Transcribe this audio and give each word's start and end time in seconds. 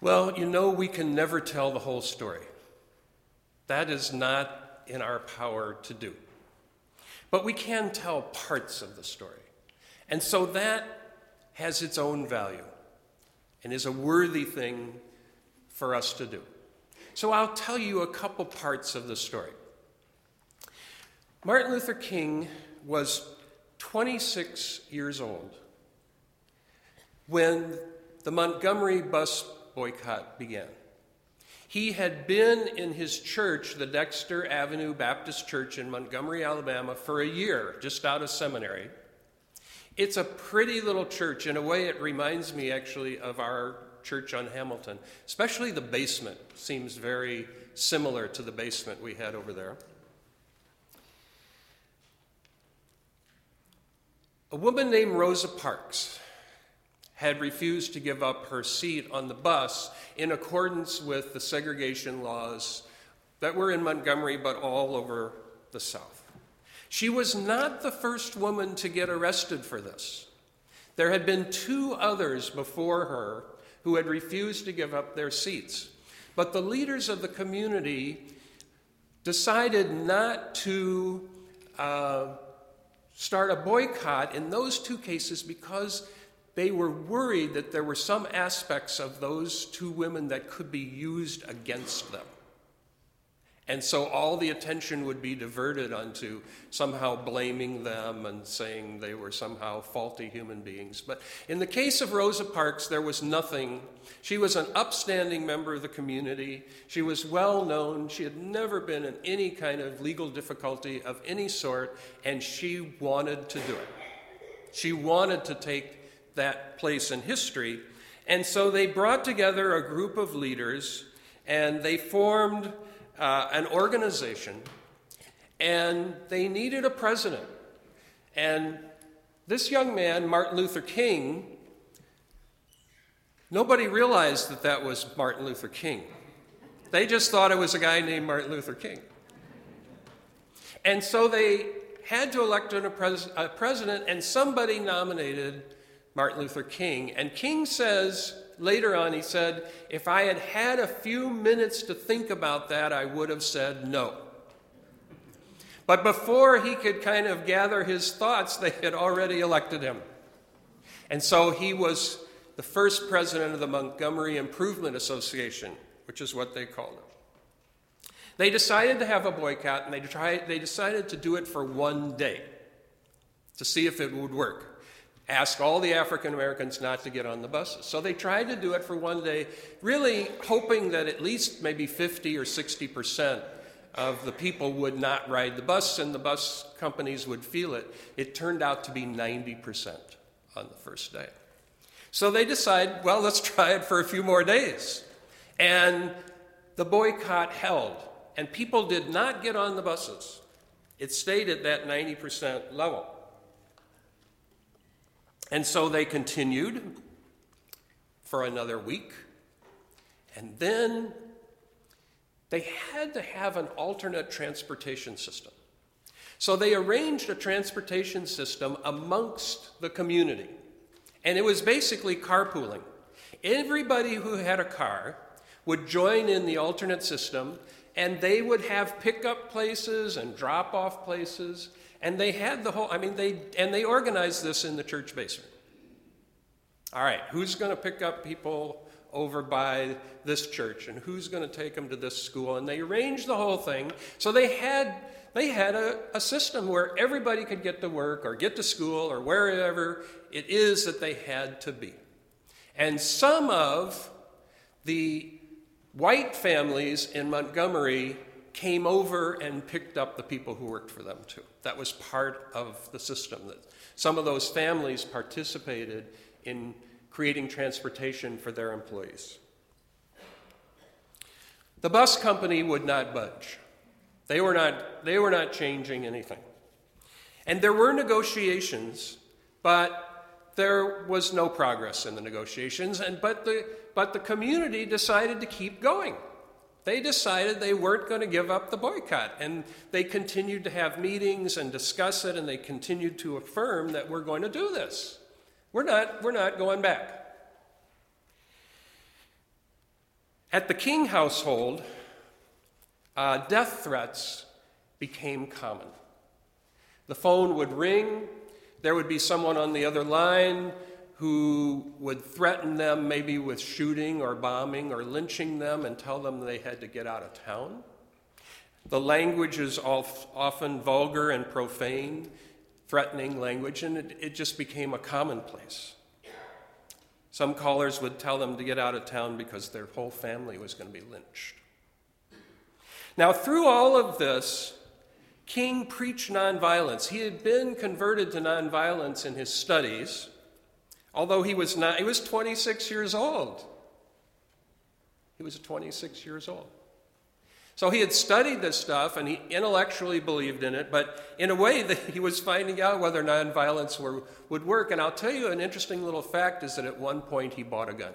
Well, 0.00 0.38
you 0.38 0.46
know, 0.46 0.70
we 0.70 0.88
can 0.88 1.14
never 1.14 1.40
tell 1.40 1.70
the 1.70 1.78
whole 1.78 2.00
story. 2.00 2.40
That 3.66 3.90
is 3.90 4.12
not 4.12 4.82
in 4.86 5.02
our 5.02 5.18
power 5.18 5.76
to 5.82 5.94
do. 5.94 6.14
But 7.30 7.44
we 7.44 7.52
can 7.52 7.92
tell 7.92 8.22
parts 8.22 8.82
of 8.82 8.96
the 8.96 9.04
story. 9.04 9.34
And 10.08 10.22
so 10.22 10.46
that 10.46 10.86
has 11.52 11.82
its 11.82 11.98
own 11.98 12.26
value 12.26 12.64
and 13.62 13.72
is 13.72 13.86
a 13.86 13.92
worthy 13.92 14.44
thing 14.44 14.94
for 15.68 15.94
us 15.94 16.14
to 16.14 16.26
do. 16.26 16.42
So 17.14 17.32
I'll 17.32 17.52
tell 17.52 17.78
you 17.78 18.00
a 18.00 18.06
couple 18.06 18.44
parts 18.44 18.94
of 18.94 19.06
the 19.06 19.16
story. 19.16 19.52
Martin 21.44 21.72
Luther 21.72 21.94
King 21.94 22.48
was 22.86 23.26
26 23.78 24.80
years 24.90 25.20
old 25.20 25.54
when 27.26 27.78
the 28.24 28.30
Montgomery 28.30 29.02
bus 29.02 29.44
boycott 29.74 30.38
began. 30.38 30.68
He 31.68 31.92
had 31.92 32.26
been 32.26 32.66
in 32.76 32.92
his 32.92 33.20
church, 33.20 33.76
the 33.76 33.86
Dexter 33.86 34.44
Avenue 34.46 34.92
Baptist 34.92 35.46
Church 35.46 35.78
in 35.78 35.88
Montgomery, 35.88 36.42
Alabama, 36.42 36.96
for 36.96 37.20
a 37.20 37.26
year, 37.26 37.76
just 37.80 38.04
out 38.04 38.22
of 38.22 38.30
seminary. 38.30 38.90
It's 39.96 40.16
a 40.16 40.24
pretty 40.24 40.80
little 40.80 41.06
church. 41.06 41.46
In 41.46 41.56
a 41.56 41.62
way, 41.62 41.86
it 41.86 42.00
reminds 42.00 42.52
me 42.52 42.72
actually 42.72 43.18
of 43.18 43.38
our 43.38 43.76
church 44.02 44.34
on 44.34 44.48
Hamilton, 44.48 44.98
especially 45.26 45.70
the 45.70 45.80
basement 45.80 46.38
seems 46.54 46.96
very 46.96 47.46
similar 47.74 48.26
to 48.28 48.42
the 48.42 48.52
basement 48.52 49.00
we 49.00 49.14
had 49.14 49.34
over 49.34 49.52
there. 49.52 49.76
A 54.52 54.56
woman 54.56 54.90
named 54.90 55.12
Rosa 55.12 55.46
Parks 55.46 56.18
had 57.20 57.38
refused 57.38 57.92
to 57.92 58.00
give 58.00 58.22
up 58.22 58.46
her 58.46 58.64
seat 58.64 59.06
on 59.10 59.28
the 59.28 59.34
bus 59.34 59.90
in 60.16 60.32
accordance 60.32 61.02
with 61.02 61.34
the 61.34 61.40
segregation 61.40 62.22
laws 62.22 62.82
that 63.40 63.54
were 63.54 63.70
in 63.70 63.82
Montgomery 63.82 64.38
but 64.38 64.56
all 64.56 64.96
over 64.96 65.32
the 65.70 65.78
South. 65.78 66.22
She 66.88 67.10
was 67.10 67.34
not 67.34 67.82
the 67.82 67.90
first 67.90 68.38
woman 68.38 68.74
to 68.76 68.88
get 68.88 69.10
arrested 69.10 69.66
for 69.66 69.82
this. 69.82 70.28
There 70.96 71.10
had 71.10 71.26
been 71.26 71.50
two 71.50 71.92
others 71.92 72.48
before 72.48 73.04
her 73.04 73.44
who 73.84 73.96
had 73.96 74.06
refused 74.06 74.64
to 74.64 74.72
give 74.72 74.94
up 74.94 75.14
their 75.14 75.30
seats. 75.30 75.90
But 76.36 76.54
the 76.54 76.62
leaders 76.62 77.10
of 77.10 77.20
the 77.20 77.28
community 77.28 78.28
decided 79.24 79.92
not 79.92 80.54
to 80.54 81.28
uh, 81.78 82.28
start 83.14 83.50
a 83.50 83.56
boycott 83.56 84.34
in 84.34 84.48
those 84.48 84.78
two 84.78 84.96
cases 84.96 85.42
because 85.42 86.08
they 86.54 86.70
were 86.70 86.90
worried 86.90 87.54
that 87.54 87.72
there 87.72 87.84
were 87.84 87.94
some 87.94 88.26
aspects 88.32 88.98
of 88.98 89.20
those 89.20 89.64
two 89.66 89.90
women 89.90 90.28
that 90.28 90.50
could 90.50 90.70
be 90.70 90.80
used 90.80 91.48
against 91.48 92.12
them. 92.12 92.26
And 93.70 93.84
so 93.84 94.06
all 94.06 94.36
the 94.36 94.50
attention 94.50 95.04
would 95.04 95.22
be 95.22 95.36
diverted 95.36 95.92
onto 95.92 96.40
somehow 96.70 97.14
blaming 97.14 97.84
them 97.84 98.26
and 98.26 98.44
saying 98.44 98.98
they 98.98 99.14
were 99.14 99.30
somehow 99.30 99.80
faulty 99.80 100.28
human 100.28 100.62
beings. 100.62 101.00
But 101.00 101.22
in 101.48 101.60
the 101.60 101.68
case 101.68 102.00
of 102.00 102.12
Rosa 102.12 102.44
Parks, 102.44 102.88
there 102.88 103.00
was 103.00 103.22
nothing. 103.22 103.80
She 104.22 104.38
was 104.38 104.56
an 104.56 104.66
upstanding 104.74 105.46
member 105.46 105.72
of 105.72 105.82
the 105.82 105.88
community. 105.88 106.64
She 106.88 107.00
was 107.00 107.24
well 107.24 107.64
known. 107.64 108.08
She 108.08 108.24
had 108.24 108.36
never 108.36 108.80
been 108.80 109.04
in 109.04 109.14
any 109.24 109.50
kind 109.50 109.80
of 109.80 110.00
legal 110.00 110.30
difficulty 110.30 111.00
of 111.02 111.20
any 111.24 111.48
sort, 111.48 111.96
and 112.24 112.42
she 112.42 112.96
wanted 112.98 113.48
to 113.50 113.60
do 113.60 113.74
it. 113.74 113.88
She 114.72 114.92
wanted 114.92 115.44
to 115.44 115.54
take 115.54 115.99
that 116.34 116.78
place 116.78 117.10
in 117.10 117.22
history. 117.22 117.80
And 118.26 118.44
so 118.46 118.70
they 118.70 118.86
brought 118.86 119.24
together 119.24 119.74
a 119.74 119.88
group 119.88 120.16
of 120.16 120.34
leaders 120.34 121.04
and 121.46 121.82
they 121.82 121.96
formed 121.96 122.72
uh, 123.18 123.48
an 123.52 123.66
organization, 123.66 124.62
and 125.58 126.14
they 126.28 126.48
needed 126.48 126.84
a 126.84 126.90
president. 126.90 127.44
And 128.34 128.78
this 129.46 129.70
young 129.70 129.94
man, 129.94 130.26
Martin 130.26 130.56
Luther 130.56 130.80
King, 130.80 131.56
nobody 133.50 133.88
realized 133.88 134.48
that 134.48 134.62
that 134.62 134.84
was 134.84 135.06
Martin 135.16 135.44
Luther 135.44 135.68
King. 135.68 136.04
They 136.92 137.06
just 137.06 137.30
thought 137.30 137.50
it 137.50 137.58
was 137.58 137.74
a 137.74 137.78
guy 137.78 138.00
named 138.00 138.26
Martin 138.26 138.50
Luther 138.50 138.74
King. 138.74 139.00
And 140.84 141.02
so 141.02 141.28
they 141.28 141.66
had 142.06 142.32
to 142.32 142.42
elect 142.42 142.72
a, 142.72 142.88
pres- 142.90 143.28
a 143.36 143.48
president, 143.48 144.04
and 144.08 144.22
somebody 144.22 144.78
nominated 144.78 145.62
Martin 146.14 146.40
Luther 146.40 146.62
King. 146.62 147.12
And 147.12 147.34
King 147.34 147.66
says, 147.66 148.34
later 148.58 148.94
on, 148.96 149.12
he 149.12 149.22
said, 149.22 149.70
If 149.88 150.08
I 150.08 150.22
had 150.22 150.38
had 150.38 150.78
a 150.78 150.86
few 150.86 151.30
minutes 151.30 151.82
to 151.84 151.94
think 151.94 152.30
about 152.30 152.68
that, 152.68 152.92
I 152.92 153.04
would 153.04 153.30
have 153.30 153.42
said 153.42 153.88
no. 153.88 154.16
But 155.86 156.04
before 156.04 156.60
he 156.60 156.76
could 156.76 157.02
kind 157.02 157.26
of 157.26 157.46
gather 157.46 157.82
his 157.82 158.12
thoughts, 158.12 158.56
they 158.56 158.70
had 158.70 158.94
already 158.94 159.40
elected 159.40 159.82
him. 159.82 160.00
And 161.10 161.22
so 161.22 161.50
he 161.50 161.74
was 161.74 162.18
the 162.56 162.62
first 162.62 163.08
president 163.08 163.54
of 163.54 163.60
the 163.60 163.66
Montgomery 163.66 164.36
Improvement 164.36 164.94
Association, 164.94 165.72
which 166.06 166.20
is 166.20 166.34
what 166.34 166.54
they 166.54 166.66
called 166.66 166.92
it. 166.92 168.12
They 168.36 168.50
decided 168.50 169.00
to 169.00 169.06
have 169.06 169.26
a 169.26 169.32
boycott, 169.32 169.84
and 169.84 169.92
they, 169.92 170.00
tried, 170.00 170.46
they 170.46 170.58
decided 170.58 171.08
to 171.08 171.16
do 171.16 171.36
it 171.36 171.48
for 171.48 171.64
one 171.64 172.16
day 172.16 172.42
to 173.58 173.64
see 173.64 173.86
if 173.86 174.00
it 174.00 174.14
would 174.14 174.32
work 174.32 174.69
ask 175.30 175.60
all 175.60 175.80
the 175.80 175.94
African 175.94 176.34
Americans 176.34 176.80
not 176.80 177.04
to 177.04 177.10
get 177.10 177.24
on 177.24 177.40
the 177.40 177.48
buses. 177.48 177.86
So 177.86 178.00
they 178.00 178.12
tried 178.12 178.48
to 178.48 178.56
do 178.56 178.72
it 178.72 178.84
for 178.84 178.96
one 178.96 179.22
day, 179.22 179.46
really 179.80 180.28
hoping 180.44 180.90
that 180.90 181.06
at 181.06 181.22
least 181.22 181.62
maybe 181.62 181.86
50 181.86 182.36
or 182.36 182.44
60 182.44 182.88
percent 182.88 183.42
of 183.94 184.24
the 184.24 184.32
people 184.32 184.72
would 184.72 185.00
not 185.00 185.28
ride 185.28 185.56
the 185.56 185.62
bus 185.62 185.98
and 185.98 186.14
the 186.14 186.18
bus 186.18 186.64
companies 186.78 187.26
would 187.26 187.44
feel 187.44 187.74
it. 187.74 187.92
It 188.16 188.34
turned 188.34 188.62
out 188.62 188.84
to 188.84 188.92
be 188.92 189.06
90 189.06 189.54
percent 189.56 190.16
on 190.56 190.68
the 190.68 190.76
first 190.76 191.12
day. 191.12 191.28
So 192.10 192.30
they 192.30 192.44
decide, 192.44 193.04
well, 193.04 193.20
let's 193.20 193.40
try 193.40 193.74
it 193.74 193.84
for 193.84 194.00
a 194.00 194.04
few 194.04 194.22
more 194.22 194.42
days. 194.42 195.04
And 195.58 196.10
the 196.76 196.84
boycott 196.84 197.52
held, 197.52 197.96
and 198.36 198.50
people 198.50 198.88
did 198.88 199.10
not 199.10 199.42
get 199.42 199.54
on 199.54 199.76
the 199.76 199.82
buses. 199.82 200.40
It 200.98 201.12
stayed 201.12 201.48
at 201.48 201.62
that 201.62 201.86
90% 201.86 202.72
level. 202.72 203.06
And 205.50 205.66
so 205.66 205.88
they 205.88 206.04
continued 206.04 206.96
for 208.22 208.44
another 208.44 208.78
week. 208.78 209.12
And 210.36 210.58
then 210.58 211.12
they 212.50 212.68
had 212.92 213.14
to 213.14 213.22
have 213.22 213.56
an 213.56 213.66
alternate 213.76 214.30
transportation 214.30 215.16
system. 215.16 215.52
So 216.38 216.56
they 216.56 216.74
arranged 216.74 217.28
a 217.28 217.34
transportation 217.34 218.26
system 218.26 218.76
amongst 218.84 219.80
the 219.80 219.90
community. 219.90 220.48
And 221.24 221.36
it 221.36 221.44
was 221.44 221.60
basically 221.60 222.16
carpooling. 222.16 222.82
Everybody 223.44 224.14
who 224.14 224.34
had 224.34 224.60
a 224.60 224.64
car 224.64 225.16
would 225.66 225.86
join 225.86 226.28
in 226.28 226.46
the 226.46 226.56
alternate 226.56 227.02
system, 227.02 227.58
and 227.94 228.20
they 228.20 228.40
would 228.40 228.62
have 228.62 229.00
pickup 229.00 229.50
places 229.50 230.16
and 230.16 230.36
drop 230.36 230.72
off 230.72 231.04
places. 231.04 231.68
And 232.02 232.18
they 232.18 232.32
had 232.32 232.64
the 232.64 232.70
whole, 232.70 232.88
I 232.90 232.98
mean, 232.98 233.16
they, 233.16 233.40
and 233.58 233.72
they 233.74 233.84
organized 233.84 234.42
this 234.42 234.64
in 234.64 234.76
the 234.76 234.84
church 234.84 235.14
basement. 235.14 235.50
All 236.92 237.04
right, 237.04 237.20
who's 237.30 237.54
going 237.54 237.70
to 237.70 237.76
pick 237.76 238.02
up 238.02 238.24
people 238.24 238.88
over 239.12 239.42
by 239.42 239.96
this 240.24 240.48
church 240.48 240.88
and 240.88 240.98
who's 240.98 241.28
going 241.28 241.48
to 241.48 241.54
take 241.54 241.74
them 241.74 241.88
to 241.88 241.96
this 241.96 242.20
school? 242.20 242.56
And 242.56 242.68
they 242.68 242.80
arranged 242.80 243.26
the 243.26 243.36
whole 243.36 243.58
thing. 243.58 243.92
So 244.18 244.32
they 244.32 244.56
had, 244.56 244.94
they 245.34 245.48
had 245.48 245.74
a, 245.74 246.00
a 246.14 246.20
system 246.20 246.68
where 246.68 246.98
everybody 246.98 247.44
could 247.44 247.62
get 247.62 247.80
to 247.82 247.88
work 247.88 248.24
or 248.24 248.34
get 248.34 248.56
to 248.56 248.62
school 248.62 249.10
or 249.10 249.20
wherever 249.20 250.04
it 250.32 250.46
is 250.48 250.84
that 250.86 251.00
they 251.00 251.14
had 251.14 251.60
to 251.62 251.72
be. 251.72 251.92
And 252.76 253.00
some 253.00 253.50
of 253.50 254.10
the 254.84 255.38
white 255.92 256.34
families 256.34 257.10
in 257.10 257.30
Montgomery 257.30 258.16
came 258.52 258.86
over 258.86 259.34
and 259.34 259.66
picked 259.66 259.96
up 259.96 260.16
the 260.16 260.22
people 260.22 260.54
who 260.54 260.66
worked 260.66 260.90
for 260.90 261.02
them 261.02 261.18
too. 261.26 261.42
That 261.62 261.76
was 261.76 261.92
part 261.92 262.50
of 262.54 262.90
the 262.92 262.98
system. 262.98 263.46
That 263.46 263.58
some 263.96 264.18
of 264.18 264.24
those 264.24 264.48
families 264.48 265.04
participated 265.04 266.06
in 266.44 266.74
creating 267.10 267.48
transportation 267.48 268.38
for 268.38 268.52
their 268.52 268.72
employees. 268.72 269.38
The 271.80 271.90
bus 271.90 272.16
company 272.16 272.62
would 272.62 272.84
not 272.84 273.14
budge. 273.14 273.58
They 274.26 274.40
were 274.40 274.54
not, 274.54 275.04
they 275.04 275.18
were 275.18 275.30
not 275.30 275.52
changing 275.52 276.06
anything. 276.06 276.38
And 277.46 277.60
there 277.60 277.72
were 277.72 277.92
negotiations, 277.92 279.16
but 279.62 280.10
there 280.56 281.04
was 281.06 281.32
no 281.32 281.48
progress 281.48 282.06
in 282.06 282.14
the 282.14 282.20
negotiations. 282.20 283.00
And, 283.00 283.20
but, 283.20 283.44
the, 283.44 283.64
but 283.94 284.12
the 284.12 284.18
community 284.18 284.84
decided 284.86 285.40
to 285.40 285.46
keep 285.46 285.80
going. 285.80 286.14
They 286.84 287.00
decided 287.00 287.60
they 287.60 287.74
weren't 287.74 288.08
going 288.08 288.22
to 288.22 288.26
give 288.26 288.50
up 288.50 288.70
the 288.70 288.76
boycott. 288.76 289.34
And 289.38 289.64
they 289.90 290.04
continued 290.04 290.64
to 290.64 290.70
have 290.70 290.98
meetings 290.98 291.56
and 291.56 291.70
discuss 291.70 292.24
it, 292.24 292.36
and 292.36 292.48
they 292.48 292.56
continued 292.56 293.18
to 293.20 293.36
affirm 293.36 293.92
that 293.92 294.08
we're 294.08 294.22
going 294.22 294.42
to 294.42 294.48
do 294.48 294.70
this. 294.72 295.18
We're 295.72 295.82
not, 295.82 296.22
we're 296.22 296.32
not 296.32 296.58
going 296.58 296.80
back. 296.80 297.16
At 300.52 300.66
the 300.66 300.74
King 300.74 301.06
household, 301.06 301.82
uh, 303.16 303.38
death 303.46 303.80
threats 303.84 304.46
became 304.98 305.46
common. 305.46 305.86
The 307.06 307.14
phone 307.14 307.54
would 307.56 307.72
ring, 307.72 308.22
there 308.82 308.94
would 308.94 309.08
be 309.08 309.18
someone 309.18 309.56
on 309.56 309.72
the 309.72 309.84
other 309.84 310.02
line 310.02 310.72
who 311.20 311.92
would 311.98 312.24
threaten 312.24 312.76
them 312.76 313.06
maybe 313.06 313.36
with 313.36 313.60
shooting 313.60 314.22
or 314.22 314.34
bombing 314.34 314.90
or 314.90 315.04
lynching 315.04 315.58
them 315.58 315.84
and 315.84 315.98
tell 315.98 316.18
them 316.18 316.40
they 316.40 316.56
had 316.56 316.80
to 316.80 316.86
get 316.86 317.06
out 317.06 317.22
of 317.22 317.34
town. 317.44 317.82
The 318.88 318.98
language 318.98 319.58
is 319.58 319.78
often 319.78 320.80
vulgar 320.80 321.28
and 321.28 321.46
profane, 321.46 322.30
threatening 322.88 323.38
language, 323.38 323.82
and 323.82 323.98
it, 323.98 324.16
it 324.18 324.34
just 324.34 324.56
became 324.56 324.94
a 324.94 324.98
commonplace. 324.98 325.92
Some 327.30 327.52
callers 327.52 328.00
would 328.00 328.18
tell 328.18 328.38
them 328.38 328.56
to 328.56 328.64
get 328.64 328.78
out 328.78 328.94
of 328.94 329.04
town 329.04 329.36
because 329.36 329.68
their 329.68 329.90
whole 329.94 330.10
family 330.10 330.56
was 330.56 330.72
going 330.72 330.90
to 330.90 330.98
be 330.98 331.04
lynched. 331.04 331.56
Now, 333.18 333.34
through 333.34 333.68
all 333.68 333.94
of 333.94 334.16
this, 334.16 334.72
King 335.44 335.84
preached 335.84 336.32
nonviolence. 336.32 337.08
He 337.08 337.18
had 337.18 337.44
been 337.44 337.74
converted 337.74 338.32
to 338.32 338.40
nonviolence 338.40 339.26
in 339.26 339.34
his 339.34 339.52
studies, 339.52 340.29
although 341.14 341.42
he 341.42 341.54
was 341.54 341.76
not, 341.76 341.98
he 341.98 342.04
was 342.04 342.20
26 342.20 342.90
years 342.90 343.14
old. 343.14 343.64
He 345.38 345.44
was 345.44 345.58
26 345.58 346.26
years 346.26 346.48
old. 346.48 346.68
So 347.74 347.88
he 347.88 348.00
had 348.00 348.12
studied 348.12 348.60
this 348.60 348.76
stuff 348.76 349.16
and 349.16 349.26
he 349.26 349.40
intellectually 349.48 350.20
believed 350.20 350.62
in 350.62 350.74
it, 350.74 350.90
but 350.90 351.34
in 351.38 351.50
a 351.50 351.54
way 351.54 351.82
that 351.82 351.96
he 352.12 352.20
was 352.20 352.38
finding 352.38 352.78
out 352.80 353.00
whether 353.00 353.24
nonviolence 353.24 353.98
were, 353.98 354.22
would 354.50 354.66
work. 354.66 354.90
And 354.90 355.00
I'll 355.00 355.10
tell 355.10 355.32
you 355.32 355.50
an 355.50 355.62
interesting 355.62 356.04
little 356.04 356.20
fact 356.20 356.62
is 356.62 356.76
that 356.76 356.84
at 356.84 357.00
one 357.00 357.22
point 357.22 357.54
he 357.54 357.62
bought 357.62 357.88
a 357.88 357.94
gun 357.94 358.12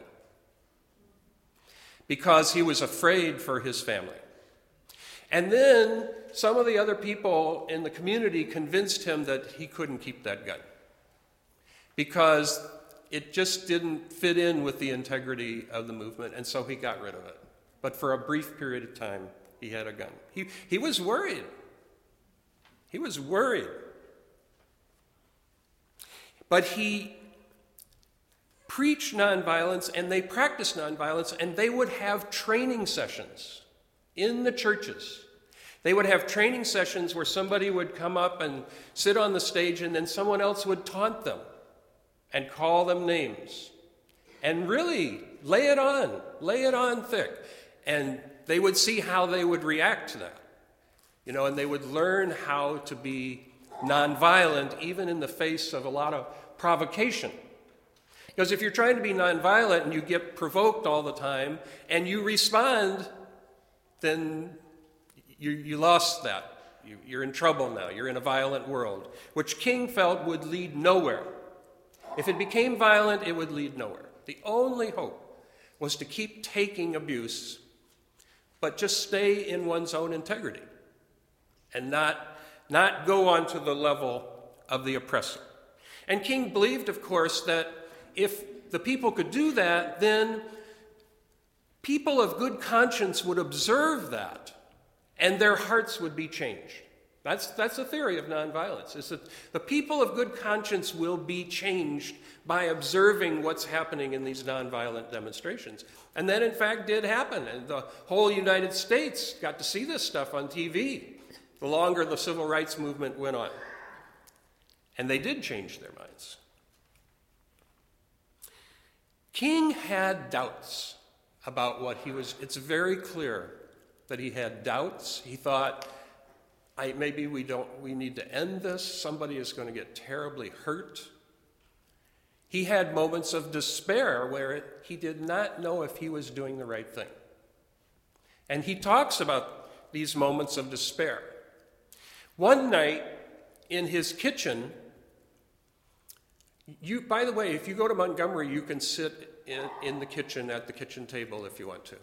because 2.08 2.54
he 2.54 2.62
was 2.62 2.84
afraid 2.84 3.42
for 3.42 3.60
his 3.60 3.82
family. 3.82 4.14
And 5.32 5.52
then 5.52 6.10
some 6.32 6.58
of 6.58 6.68
the 6.68 6.78
other 6.78 6.94
people 6.94 7.66
in 7.68 7.82
the 7.82 7.90
community 7.90 8.44
convinced 8.44 9.06
him 9.06 9.26
that 9.26 9.54
he 9.54 9.66
couldn't 9.66 9.98
keep 9.98 10.24
that 10.24 10.46
gun 10.46 10.60
because 11.96 12.60
it 13.12 13.34
just 13.34 13.68
didn't 13.68 14.12
fit 14.12 14.38
in 14.38 14.64
with 14.64 14.80
the 14.80 14.90
integrity 14.90 15.66
of 15.72 15.88
the 15.88 15.94
movement, 15.94 16.34
and 16.36 16.46
so 16.46 16.64
he 16.64 16.76
got 16.76 17.02
rid 17.02 17.16
of 17.16 17.26
it. 17.26 17.38
But 17.82 17.96
for 17.96 18.14
a 18.14 18.18
brief 18.18 18.58
period 18.58 18.84
of 18.84 18.94
time, 18.94 19.30
he 19.60 19.70
had 19.70 19.88
a 19.88 19.94
gun. 19.94 20.10
He, 20.32 20.48
he 20.68 20.78
was 20.78 21.00
worried. 21.00 21.44
He 22.90 23.00
was 23.00 23.20
worried. 23.20 23.70
But 26.50 26.66
he 26.66 27.16
preached 28.68 29.16
nonviolence 29.16 29.90
and 29.94 30.12
they 30.12 30.22
practiced 30.22 30.78
nonviolence, 30.78 31.36
and 31.40 31.56
they 31.56 31.70
would 31.70 31.90
have 31.90 32.30
training 32.30 32.86
sessions 32.86 33.62
in 34.16 34.44
the 34.44 34.52
churches. 34.52 35.22
They 35.84 35.94
would 35.94 36.06
have 36.06 36.26
training 36.26 36.64
sessions 36.64 37.14
where 37.14 37.26
somebody 37.26 37.70
would 37.70 37.96
come 37.96 38.18
up 38.18 38.42
and 38.42 38.64
sit 38.94 39.18
on 39.18 39.34
the 39.34 39.40
stage, 39.40 39.82
and 39.82 39.96
then 39.96 40.08
someone 40.08 40.42
else 40.42 40.66
would 40.66 40.86
taunt 40.86 41.24
them 41.24 41.40
and 42.36 42.50
call 42.52 42.84
them 42.84 43.06
names 43.06 43.72
and 44.44 44.68
really 44.68 45.22
lay 45.42 45.68
it 45.68 45.80
on, 45.80 46.22
lay 46.42 46.64
it 46.64 46.74
on 46.74 47.02
thick. 47.02 47.32
And 47.88 48.20
they 48.46 48.60
would 48.60 48.76
see 48.76 49.00
how 49.00 49.26
they 49.26 49.46
would 49.46 49.64
react 49.64 50.12
to 50.12 50.18
that. 50.20 50.38
You 51.26 51.32
know, 51.32 51.46
and 51.46 51.58
they 51.58 51.66
would 51.66 51.86
learn 51.86 52.32
how 52.46 52.78
to 52.80 52.96
be 52.96 53.48
nonviolent 53.84 54.80
even 54.82 55.08
in 55.08 55.22
the 55.22 55.30
face 55.30 55.72
of 55.72 55.86
a 55.86 55.90
lot 55.90 56.14
of 56.14 56.28
provocation. 56.58 57.32
Because 58.28 58.52
if 58.52 58.62
you're 58.62 58.70
trying 58.70 58.98
to 58.98 59.02
be 59.02 59.14
nonviolent 59.14 59.84
and 59.84 59.94
you 59.94 60.02
get 60.02 60.36
provoked 60.36 60.86
all 60.86 61.04
the 61.04 61.14
time 61.14 61.58
and 61.90 62.06
you 62.06 62.22
respond, 62.22 63.08
then 64.02 64.50
you, 65.40 65.52
you 65.52 65.78
lost 65.78 66.24
that. 66.26 66.52
You, 66.86 66.98
you're 67.08 67.24
in 67.24 67.32
trouble 67.32 67.70
now. 67.70 67.88
You're 67.88 68.10
in 68.10 68.18
a 68.18 68.22
violent 68.22 68.68
world, 68.68 69.08
which 69.36 69.58
King 69.58 69.88
felt 69.88 70.26
would 70.26 70.44
lead 70.44 70.76
nowhere. 70.76 71.24
If 72.18 72.28
it 72.28 72.38
became 72.38 72.78
violent, 72.78 73.24
it 73.24 73.36
would 73.36 73.52
lead 73.52 73.78
nowhere. 73.78 74.10
The 74.26 74.38
only 74.44 74.90
hope 74.90 75.22
was 75.80 75.96
to 75.98 76.06
keep 76.06 76.44
taking 76.44 76.96
abuse 76.96 77.60
but 78.66 78.78
just 78.78 79.04
stay 79.04 79.48
in 79.48 79.68
one's 79.68 79.94
own 79.94 80.12
integrity 80.12 80.64
and 81.72 81.92
not, 81.92 82.40
not 82.68 83.06
go 83.06 83.30
on 83.30 83.46
to 83.46 83.60
the 83.60 83.76
level 83.76 84.28
of 84.68 84.86
the 84.86 84.96
oppressor. 84.96 85.42
And 86.08 86.24
King 86.24 86.50
believed, 86.50 86.90
of 86.90 87.00
course, 87.00 87.42
that 87.42 87.72
if 88.16 88.72
the 88.72 88.80
people 88.80 89.12
could 89.12 89.30
do 89.30 89.52
that, 89.52 90.00
then 90.00 90.42
people 91.84 92.20
of 92.20 92.40
good 92.40 92.60
conscience 92.60 93.24
would 93.24 93.38
observe 93.38 94.10
that 94.10 94.52
and 95.20 95.40
their 95.40 95.56
hearts 95.56 96.00
would 96.00 96.16
be 96.16 96.28
changed. 96.28 96.82
That's, 97.26 97.48
that's 97.48 97.80
a 97.80 97.84
theory 97.84 98.20
of 98.20 98.26
nonviolence, 98.26 98.96
is 98.96 99.10
that 99.10 99.28
the 99.52 99.60
people 99.60 100.00
of 100.00 100.14
good 100.14 100.36
conscience 100.36 100.94
will 100.94 101.18
be 101.18 101.44
changed 101.44 102.18
by 102.46 102.66
observing 102.66 103.42
what's 103.42 103.66
happening 103.66 104.14
in 104.14 104.24
these 104.24 104.44
nonviolent 104.44 105.12
demonstrations. 105.12 105.86
And 106.16 106.30
that, 106.30 106.44
in 106.44 106.52
fact, 106.52 106.86
did 106.86 107.04
happen. 107.04 107.48
And 107.48 107.68
the 107.68 107.84
whole 108.06 108.32
United 108.32 108.74
States 108.74 109.34
got 109.42 109.58
to 109.58 109.64
see 109.64 109.86
this 109.86 110.04
stuff 110.04 110.36
on 110.36 110.48
TV 110.50 111.16
the 111.62 111.68
longer 111.68 112.06
the 112.06 112.16
civil 112.16 112.46
rights 112.46 112.78
movement 112.78 113.18
went 113.18 113.36
on. 113.36 113.50
And 114.96 115.10
they 115.10 115.18
did 115.18 115.42
change 115.42 115.80
their 115.80 115.94
minds. 115.98 116.38
King 119.34 119.72
had 119.72 120.30
doubts 120.30 120.94
about 121.48 121.82
what 121.82 121.98
he 122.04 122.12
was, 122.12 122.36
it's 122.40 122.56
very 122.56 122.98
clear 122.98 123.52
that 124.10 124.20
he 124.20 124.30
had 124.30 124.64
doubts. 124.64 125.24
He 125.26 125.36
thought, 125.36 125.88
I, 126.78 126.94
maybe 126.94 127.28
we 127.28 127.44
don't 127.44 127.82
we 127.82 127.94
need 127.94 128.16
to 128.18 128.34
end 128.34 128.62
this. 128.62 128.84
Somebody 128.84 129.38
is 129.38 129.54
going 129.54 129.68
to 129.68 129.74
get 129.74 129.96
terribly 129.96 130.50
hurt. 130.50 131.08
He 132.48 132.66
had 132.66 132.94
moments 132.94 133.34
of 133.34 133.52
despair 133.52 134.28
where 134.28 134.64
he 134.84 134.96
did 134.96 135.22
not 135.22 135.62
know 135.62 135.84
if 135.84 135.98
he 135.98 136.10
was 136.10 136.30
doing 136.30 136.58
the 136.58 136.66
right 136.66 136.90
thing. 136.90 137.08
And 138.50 138.64
he 138.64 138.76
talks 138.76 139.20
about 139.20 139.92
these 139.92 140.16
moments 140.16 140.58
of 140.58 140.70
despair. 140.70 141.22
One 142.36 142.70
night 142.70 143.04
in 143.70 143.88
his 143.88 144.14
kitchen 144.14 144.72
you 146.82 147.02
by 147.02 147.26
the 147.26 147.32
way 147.32 147.54
if 147.54 147.68
you 147.68 147.76
go 147.76 147.88
to 147.88 147.94
montgomery 147.94 148.48
you 148.48 148.62
can 148.62 148.80
sit 148.80 149.44
in, 149.46 149.70
in 149.84 150.00
the 150.00 150.06
kitchen 150.06 150.50
at 150.50 150.68
the 150.68 150.74
kitchen 150.74 151.06
table 151.06 151.46
if 151.46 151.60
you 151.60 151.68
want 151.68 151.86
to. 151.86 151.96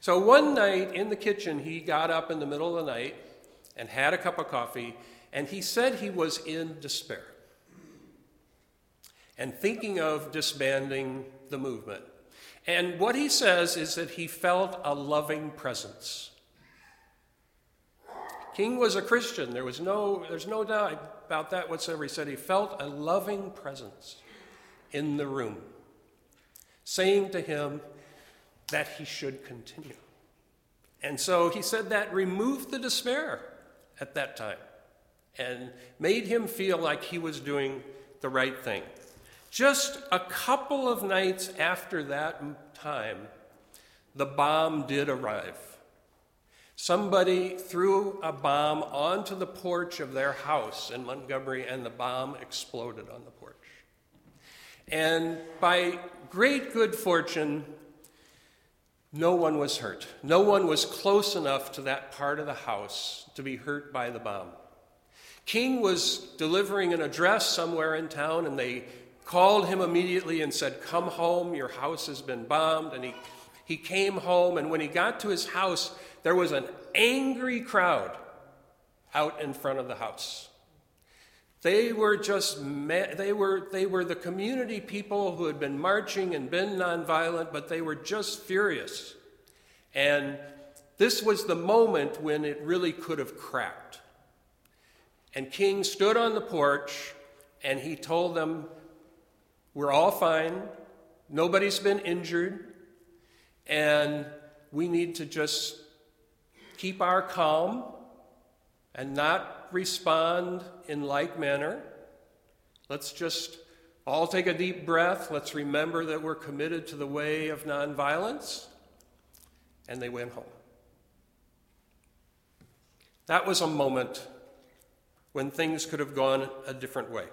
So 0.00 0.18
one 0.18 0.54
night 0.54 0.94
in 0.94 1.08
the 1.08 1.16
kitchen 1.16 1.58
he 1.58 1.80
got 1.80 2.10
up 2.10 2.30
in 2.30 2.38
the 2.38 2.46
middle 2.46 2.78
of 2.78 2.86
the 2.86 2.92
night 2.92 3.16
and 3.76 3.88
had 3.88 4.14
a 4.14 4.18
cup 4.18 4.38
of 4.38 4.48
coffee, 4.48 4.96
and 5.32 5.48
he 5.48 5.60
said 5.60 5.96
he 5.96 6.10
was 6.10 6.38
in 6.38 6.78
despair 6.80 7.24
and 9.38 9.54
thinking 9.54 10.00
of 10.00 10.32
disbanding 10.32 11.24
the 11.50 11.58
movement. 11.58 12.02
And 12.66 12.98
what 12.98 13.14
he 13.14 13.28
says 13.28 13.76
is 13.76 13.94
that 13.94 14.10
he 14.10 14.26
felt 14.26 14.80
a 14.82 14.94
loving 14.94 15.50
presence. 15.50 16.30
King 18.54 18.78
was 18.78 18.96
a 18.96 19.02
Christian. 19.02 19.50
There 19.50 19.64
was 19.64 19.80
no, 19.80 20.24
there's 20.28 20.46
no 20.46 20.64
doubt 20.64 21.22
about 21.26 21.50
that 21.50 21.68
whatsoever. 21.68 22.04
He 22.04 22.08
said 22.08 22.26
he 22.26 22.36
felt 22.36 22.80
a 22.80 22.86
loving 22.86 23.50
presence 23.50 24.16
in 24.92 25.18
the 25.18 25.26
room, 25.26 25.58
saying 26.84 27.30
to 27.30 27.40
him 27.40 27.82
that 28.72 28.88
he 28.98 29.04
should 29.04 29.44
continue. 29.44 29.96
And 31.02 31.20
so 31.20 31.50
he 31.50 31.60
said 31.62 31.90
that 31.90 32.12
removed 32.14 32.70
the 32.70 32.78
despair 32.78 33.40
at 34.00 34.14
that 34.14 34.36
time 34.36 34.58
and 35.38 35.70
made 35.98 36.26
him 36.26 36.46
feel 36.46 36.78
like 36.78 37.04
he 37.04 37.18
was 37.18 37.40
doing 37.40 37.82
the 38.20 38.28
right 38.28 38.58
thing. 38.58 38.82
Just 39.50 39.98
a 40.10 40.20
couple 40.20 40.88
of 40.88 41.02
nights 41.02 41.52
after 41.58 42.02
that 42.04 42.74
time, 42.74 43.28
the 44.14 44.26
bomb 44.26 44.86
did 44.86 45.08
arrive. 45.08 45.58
Somebody 46.74 47.56
threw 47.56 48.18
a 48.22 48.32
bomb 48.32 48.82
onto 48.82 49.34
the 49.34 49.46
porch 49.46 50.00
of 50.00 50.12
their 50.12 50.32
house 50.32 50.90
in 50.90 51.06
Montgomery, 51.06 51.66
and 51.66 51.86
the 51.86 51.90
bomb 51.90 52.36
exploded 52.36 53.08
on 53.08 53.24
the 53.24 53.30
porch. 53.30 53.56
And 54.88 55.38
by 55.58 55.98
great 56.28 56.74
good 56.74 56.94
fortune, 56.94 57.64
no 59.16 59.34
one 59.34 59.58
was 59.58 59.78
hurt. 59.78 60.06
No 60.22 60.40
one 60.40 60.66
was 60.66 60.84
close 60.84 61.34
enough 61.34 61.72
to 61.72 61.82
that 61.82 62.12
part 62.12 62.38
of 62.38 62.46
the 62.46 62.54
house 62.54 63.28
to 63.34 63.42
be 63.42 63.56
hurt 63.56 63.92
by 63.92 64.10
the 64.10 64.18
bomb. 64.18 64.48
King 65.44 65.80
was 65.80 66.18
delivering 66.38 66.92
an 66.92 67.00
address 67.00 67.48
somewhere 67.48 67.94
in 67.94 68.08
town, 68.08 68.46
and 68.46 68.58
they 68.58 68.84
called 69.24 69.68
him 69.68 69.80
immediately 69.80 70.42
and 70.42 70.52
said, 70.52 70.82
Come 70.82 71.04
home, 71.04 71.54
your 71.54 71.68
house 71.68 72.06
has 72.06 72.20
been 72.20 72.44
bombed. 72.44 72.92
And 72.92 73.04
he, 73.04 73.14
he 73.64 73.76
came 73.76 74.14
home, 74.14 74.58
and 74.58 74.70
when 74.70 74.80
he 74.80 74.88
got 74.88 75.20
to 75.20 75.28
his 75.28 75.46
house, 75.46 75.96
there 76.22 76.34
was 76.34 76.52
an 76.52 76.64
angry 76.94 77.60
crowd 77.60 78.16
out 79.14 79.40
in 79.40 79.54
front 79.54 79.78
of 79.78 79.88
the 79.88 79.94
house. 79.94 80.48
They 81.62 81.92
were 81.92 82.16
just, 82.16 82.58
they 82.60 83.32
were, 83.32 83.68
they 83.72 83.86
were 83.86 84.04
the 84.04 84.14
community 84.14 84.80
people 84.80 85.36
who 85.36 85.46
had 85.46 85.58
been 85.58 85.78
marching 85.78 86.34
and 86.34 86.50
been 86.50 86.76
nonviolent, 86.76 87.52
but 87.52 87.68
they 87.68 87.80
were 87.80 87.94
just 87.94 88.42
furious. 88.42 89.14
And 89.94 90.38
this 90.98 91.22
was 91.22 91.46
the 91.46 91.54
moment 91.54 92.22
when 92.22 92.44
it 92.44 92.60
really 92.62 92.92
could 92.92 93.18
have 93.18 93.36
cracked. 93.36 94.00
And 95.34 95.50
King 95.50 95.84
stood 95.84 96.16
on 96.16 96.34
the 96.34 96.40
porch 96.40 97.14
and 97.62 97.80
he 97.80 97.96
told 97.96 98.34
them, 98.34 98.66
We're 99.74 99.92
all 99.92 100.10
fine, 100.10 100.62
nobody's 101.28 101.78
been 101.78 101.98
injured, 102.00 102.74
and 103.66 104.26
we 104.72 104.88
need 104.88 105.16
to 105.16 105.26
just 105.26 105.80
keep 106.76 107.00
our 107.00 107.22
calm 107.22 107.84
and 108.96 109.14
not 109.14 109.68
respond 109.70 110.64
in 110.88 111.02
like 111.02 111.38
manner. 111.38 111.80
Let's 112.88 113.12
just 113.12 113.58
all 114.06 114.26
take 114.26 114.46
a 114.46 114.54
deep 114.54 114.86
breath. 114.86 115.30
Let's 115.30 115.54
remember 115.54 116.06
that 116.06 116.22
we're 116.22 116.34
committed 116.34 116.86
to 116.88 116.96
the 116.96 117.06
way 117.06 117.48
of 117.48 117.64
nonviolence. 117.64 118.66
And 119.88 120.00
they 120.00 120.08
went 120.08 120.32
home. 120.32 120.44
That 123.26 123.46
was 123.46 123.60
a 123.60 123.66
moment 123.66 124.26
when 125.32 125.50
things 125.50 125.84
could 125.84 126.00
have 126.00 126.14
gone 126.14 126.48
a 126.66 126.72
different 126.72 127.10
way. 127.10 127.26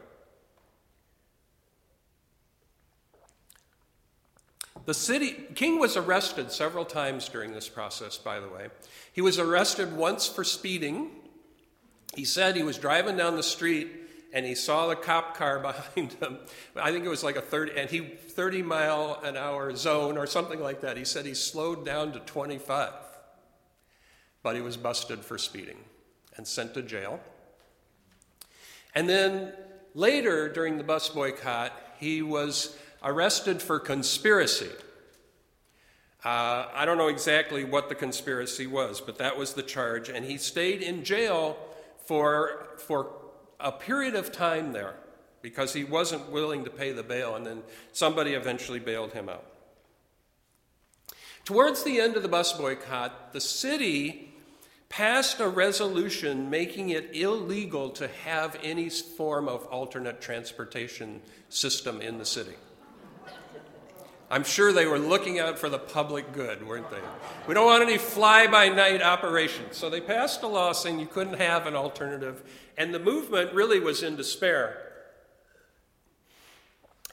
The 4.86 4.94
city, 4.94 5.46
King 5.56 5.80
was 5.80 5.96
arrested 5.96 6.52
several 6.52 6.84
times 6.84 7.30
during 7.30 7.54
this 7.54 7.70
process, 7.70 8.18
by 8.18 8.42
the 8.42 8.50
way. 8.50 8.68
He 9.14 9.22
was 9.22 9.40
arrested 9.40 9.96
once 9.96 10.28
for 10.28 10.44
speeding. 10.44 11.12
He 12.16 12.26
said 12.26 12.56
he 12.56 12.64
was 12.64 12.78
driving 12.78 13.18
down 13.18 13.36
the 13.36 13.44
street 13.44 13.90
and 14.34 14.46
he 14.46 14.56
saw 14.56 14.88
the 14.88 14.96
cop 14.96 15.38
car 15.38 15.60
behind 15.96 16.14
him. 16.14 16.40
I 16.76 16.92
think 16.92 17.06
it 17.06 17.10
was 17.10 17.24
like 17.24 17.36
a 17.36 17.42
30, 17.42 17.80
and 17.80 17.90
he 17.90 18.00
30 18.00 18.64
mile 18.64 19.22
an 19.24 19.38
hour 19.38 19.74
zone 19.76 20.18
or 20.18 20.26
something 20.26 20.60
like 20.60 20.82
that. 20.82 20.98
He 20.98 21.06
said 21.06 21.26
he 21.26 21.36
slowed 21.36 21.86
down 21.86 22.12
to 22.14 22.20
25, 22.20 22.92
but 24.42 24.56
he 24.56 24.62
was 24.62 24.76
busted 24.76 25.20
for 25.20 25.38
speeding 25.38 25.78
and 26.36 26.48
sent 26.48 26.74
to 26.74 26.82
jail. 26.82 27.20
And 28.96 29.08
then 29.08 29.54
later 29.94 30.50
during 30.50 30.78
the 30.78 30.84
bus 30.84 31.10
boycott, 31.10 31.72
he 32.00 32.22
was 32.22 32.76
arrested 33.04 33.62
for 33.62 33.80
conspiracy. 33.80 34.70
Uh, 36.26 36.68
I 36.74 36.86
don't 36.86 36.98
know 36.98 37.10
exactly 37.10 37.66
what 37.66 37.90
the 37.90 37.96
conspiracy 37.96 38.66
was, 38.66 39.02
but 39.02 39.18
that 39.18 39.38
was 39.38 39.54
the 39.54 39.64
charge. 39.64 40.10
And 40.10 40.26
he 40.26 40.38
stayed 40.38 40.82
in 40.82 41.04
jail 41.04 41.58
for, 42.06 42.68
for 42.78 43.12
a 43.60 43.72
period 43.72 44.16
of 44.16 44.32
time 44.32 44.74
there 44.74 44.96
because 45.42 45.74
he 45.74 45.84
wasn't 45.84 46.30
willing 46.30 46.64
to 46.64 46.70
pay 46.70 46.94
the 46.94 47.04
bail, 47.04 47.36
and 47.36 47.46
then 47.46 47.62
somebody 47.92 48.34
eventually 48.34 48.80
bailed 48.80 49.12
him 49.12 49.28
out. 49.28 49.46
Towards 51.44 51.84
the 51.84 52.00
end 52.00 52.16
of 52.16 52.24
the 52.24 52.30
bus 52.30 52.54
boycott, 52.54 53.34
the 53.34 53.42
city 53.42 54.34
passed 54.88 55.42
a 55.42 55.48
resolution 55.48 56.50
making 56.50 56.90
it 56.90 57.10
illegal 57.14 57.90
to 57.90 58.08
have 58.08 58.58
any 58.64 58.90
form 58.90 59.50
of 59.50 59.66
alternate 59.66 60.22
transportation 60.22 61.22
system 61.50 62.00
in 62.00 62.18
the 62.18 62.26
city. 62.26 62.54
I'm 64.34 64.44
sure 64.44 64.74
they 64.74 64.88
were 64.88 64.98
looking 64.98 65.38
out 65.38 65.60
for 65.60 65.70
the 65.70 65.78
public 65.78 66.34
good, 66.34 66.68
weren't 66.68 66.90
they? 66.90 66.98
We 67.48 67.54
don't 67.54 67.68
want 67.68 67.84
any 67.84 68.00
fly 68.00 68.48
by 68.48 68.68
night 68.68 69.00
operations. 69.00 69.78
So 69.78 69.92
they 69.92 70.02
passed 70.02 70.42
a 70.42 70.48
law 70.48 70.72
saying 70.72 71.00
you 71.00 71.06
couldn't 71.06 71.40
have 71.40 71.68
an 71.68 71.76
alternative, 71.76 72.42
and 72.76 72.92
the 72.92 72.98
movement 72.98 73.54
really 73.54 73.80
was 73.80 74.02
in 74.02 74.16
despair. 74.16 74.92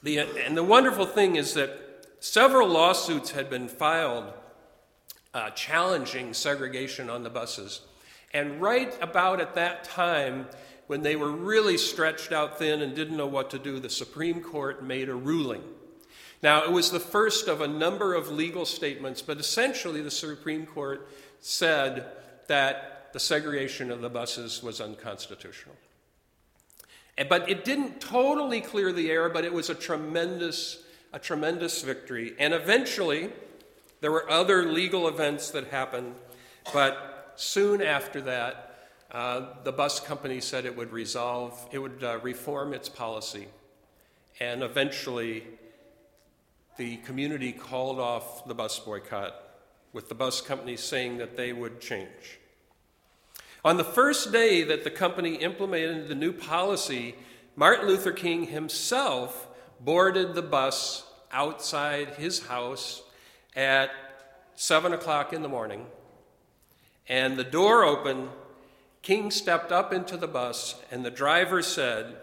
The, 0.03 0.21
and 0.21 0.57
the 0.57 0.65
wonderful 0.65 1.05
thing 1.05 1.37
is 1.37 1.53
that 1.53 2.07
several 2.21 2.69
lawsuits 2.69 3.33
had 3.33 3.51
been 3.51 3.69
filed 3.69 4.33
uh, 5.35 5.51
challenging 5.51 6.33
segregation 6.33 7.11
on 7.11 7.23
the 7.23 7.29
buses. 7.29 7.83
And 8.33 8.63
right 8.63 8.97
about 9.03 9.43
at 9.43 9.55
that 9.57 9.85
time, 9.85 10.47
when 10.87 11.03
they 11.03 11.17
were 11.17 11.31
really 11.31 11.77
stretched 11.77 12.33
out 12.33 12.59
thin 12.59 12.81
and 12.81 12.97
didn't 12.97 13.19
know 13.19 13.27
what 13.27 13.51
to 13.51 13.59
do, 13.59 13.79
the 13.79 13.91
Supreme 13.91 14.41
Court 14.41 14.83
made 14.83 15.11
a 15.11 15.15
ruling 15.15 15.63
now, 16.43 16.65
it 16.65 16.73
was 16.73 16.91
the 16.91 17.01
first 17.01 17.49
of 17.49 17.61
a 17.61 17.69
number 17.69 18.15
of 18.15 18.31
legal 18.31 18.65
statements, 18.65 19.21
but 19.21 19.39
essentially 19.39 20.01
the 20.01 20.11
Supreme 20.11 20.65
Court 20.65 21.07
said 21.41 22.07
that 22.47 23.13
the 23.13 23.21
segregation 23.21 23.91
of 23.91 24.01
the 24.01 24.09
buses 24.09 24.63
was 24.63 24.81
unconstitutional. 24.81 25.75
But 27.29 27.51
it 27.51 27.65
didn't 27.65 28.01
totally 28.01 28.63
clear 28.63 28.93
the 28.93 29.11
air, 29.11 29.29
but 29.29 29.45
it 29.45 29.53
was 29.53 29.69
a 29.69 29.75
tremendous, 29.75 30.83
a 31.13 31.19
tremendous 31.19 31.83
victory. 31.83 32.35
And 32.39 32.55
eventually, 32.55 33.31
there 34.01 34.11
were 34.11 34.31
other 34.31 34.65
legal 34.65 35.09
events 35.09 35.51
that 35.51 35.67
happened, 35.67 36.15
but 36.73 37.35
soon 37.37 37.83
after 37.83 38.23
that, 38.23 38.89
uh, 39.13 39.55
the 39.65 39.73
bus 39.73 40.01
company 40.01 40.41
said 40.41 40.65
it 40.65 40.75
would 40.75 40.93
resolve, 40.93 41.69
it 41.73 41.79
would 41.79 42.03
uh, 42.03 42.19
reform 42.23 42.73
its 42.73 42.89
policy, 42.89 43.49
and 44.39 44.63
eventually 44.63 45.45
the 46.81 46.97
community 46.97 47.53
called 47.53 48.01
off 48.01 48.47
the 48.47 48.55
bus 48.55 48.79
boycott, 48.79 49.35
with 49.93 50.09
the 50.09 50.15
bus 50.15 50.41
company 50.41 50.79
saying 50.79 51.19
that 51.19 51.37
they 51.37 51.53
would 51.53 51.79
change. 51.79 52.39
On 53.63 53.77
the 53.77 53.85
first 53.85 54.33
day 54.33 54.63
that 54.63 54.83
the 54.83 54.91
company 54.91 55.35
implemented 55.35 56.09
the 56.09 56.15
new 56.15 56.33
policy, 56.33 57.17
Martin 57.55 57.87
Luther 57.87 58.13
King 58.13 58.47
himself 58.47 59.47
boarded 59.79 60.33
the 60.35 60.41
bus 60.41 61.05
outside 61.31 62.15
his 62.15 62.47
house 62.47 63.03
at 63.55 63.91
7 64.55 64.95
o'clock 64.95 65.35
in 65.35 65.43
the 65.43 65.51
morning. 65.51 65.85
And 67.11 67.37
the 67.37 67.45
door 67.45 67.85
opened. 67.85 68.31
King 69.03 69.31
stepped 69.31 69.71
up 69.71 69.93
into 69.93 70.17
the 70.17 70.27
bus, 70.27 70.81
and 70.91 71.05
the 71.05 71.11
driver 71.11 71.61
said, 71.61 72.17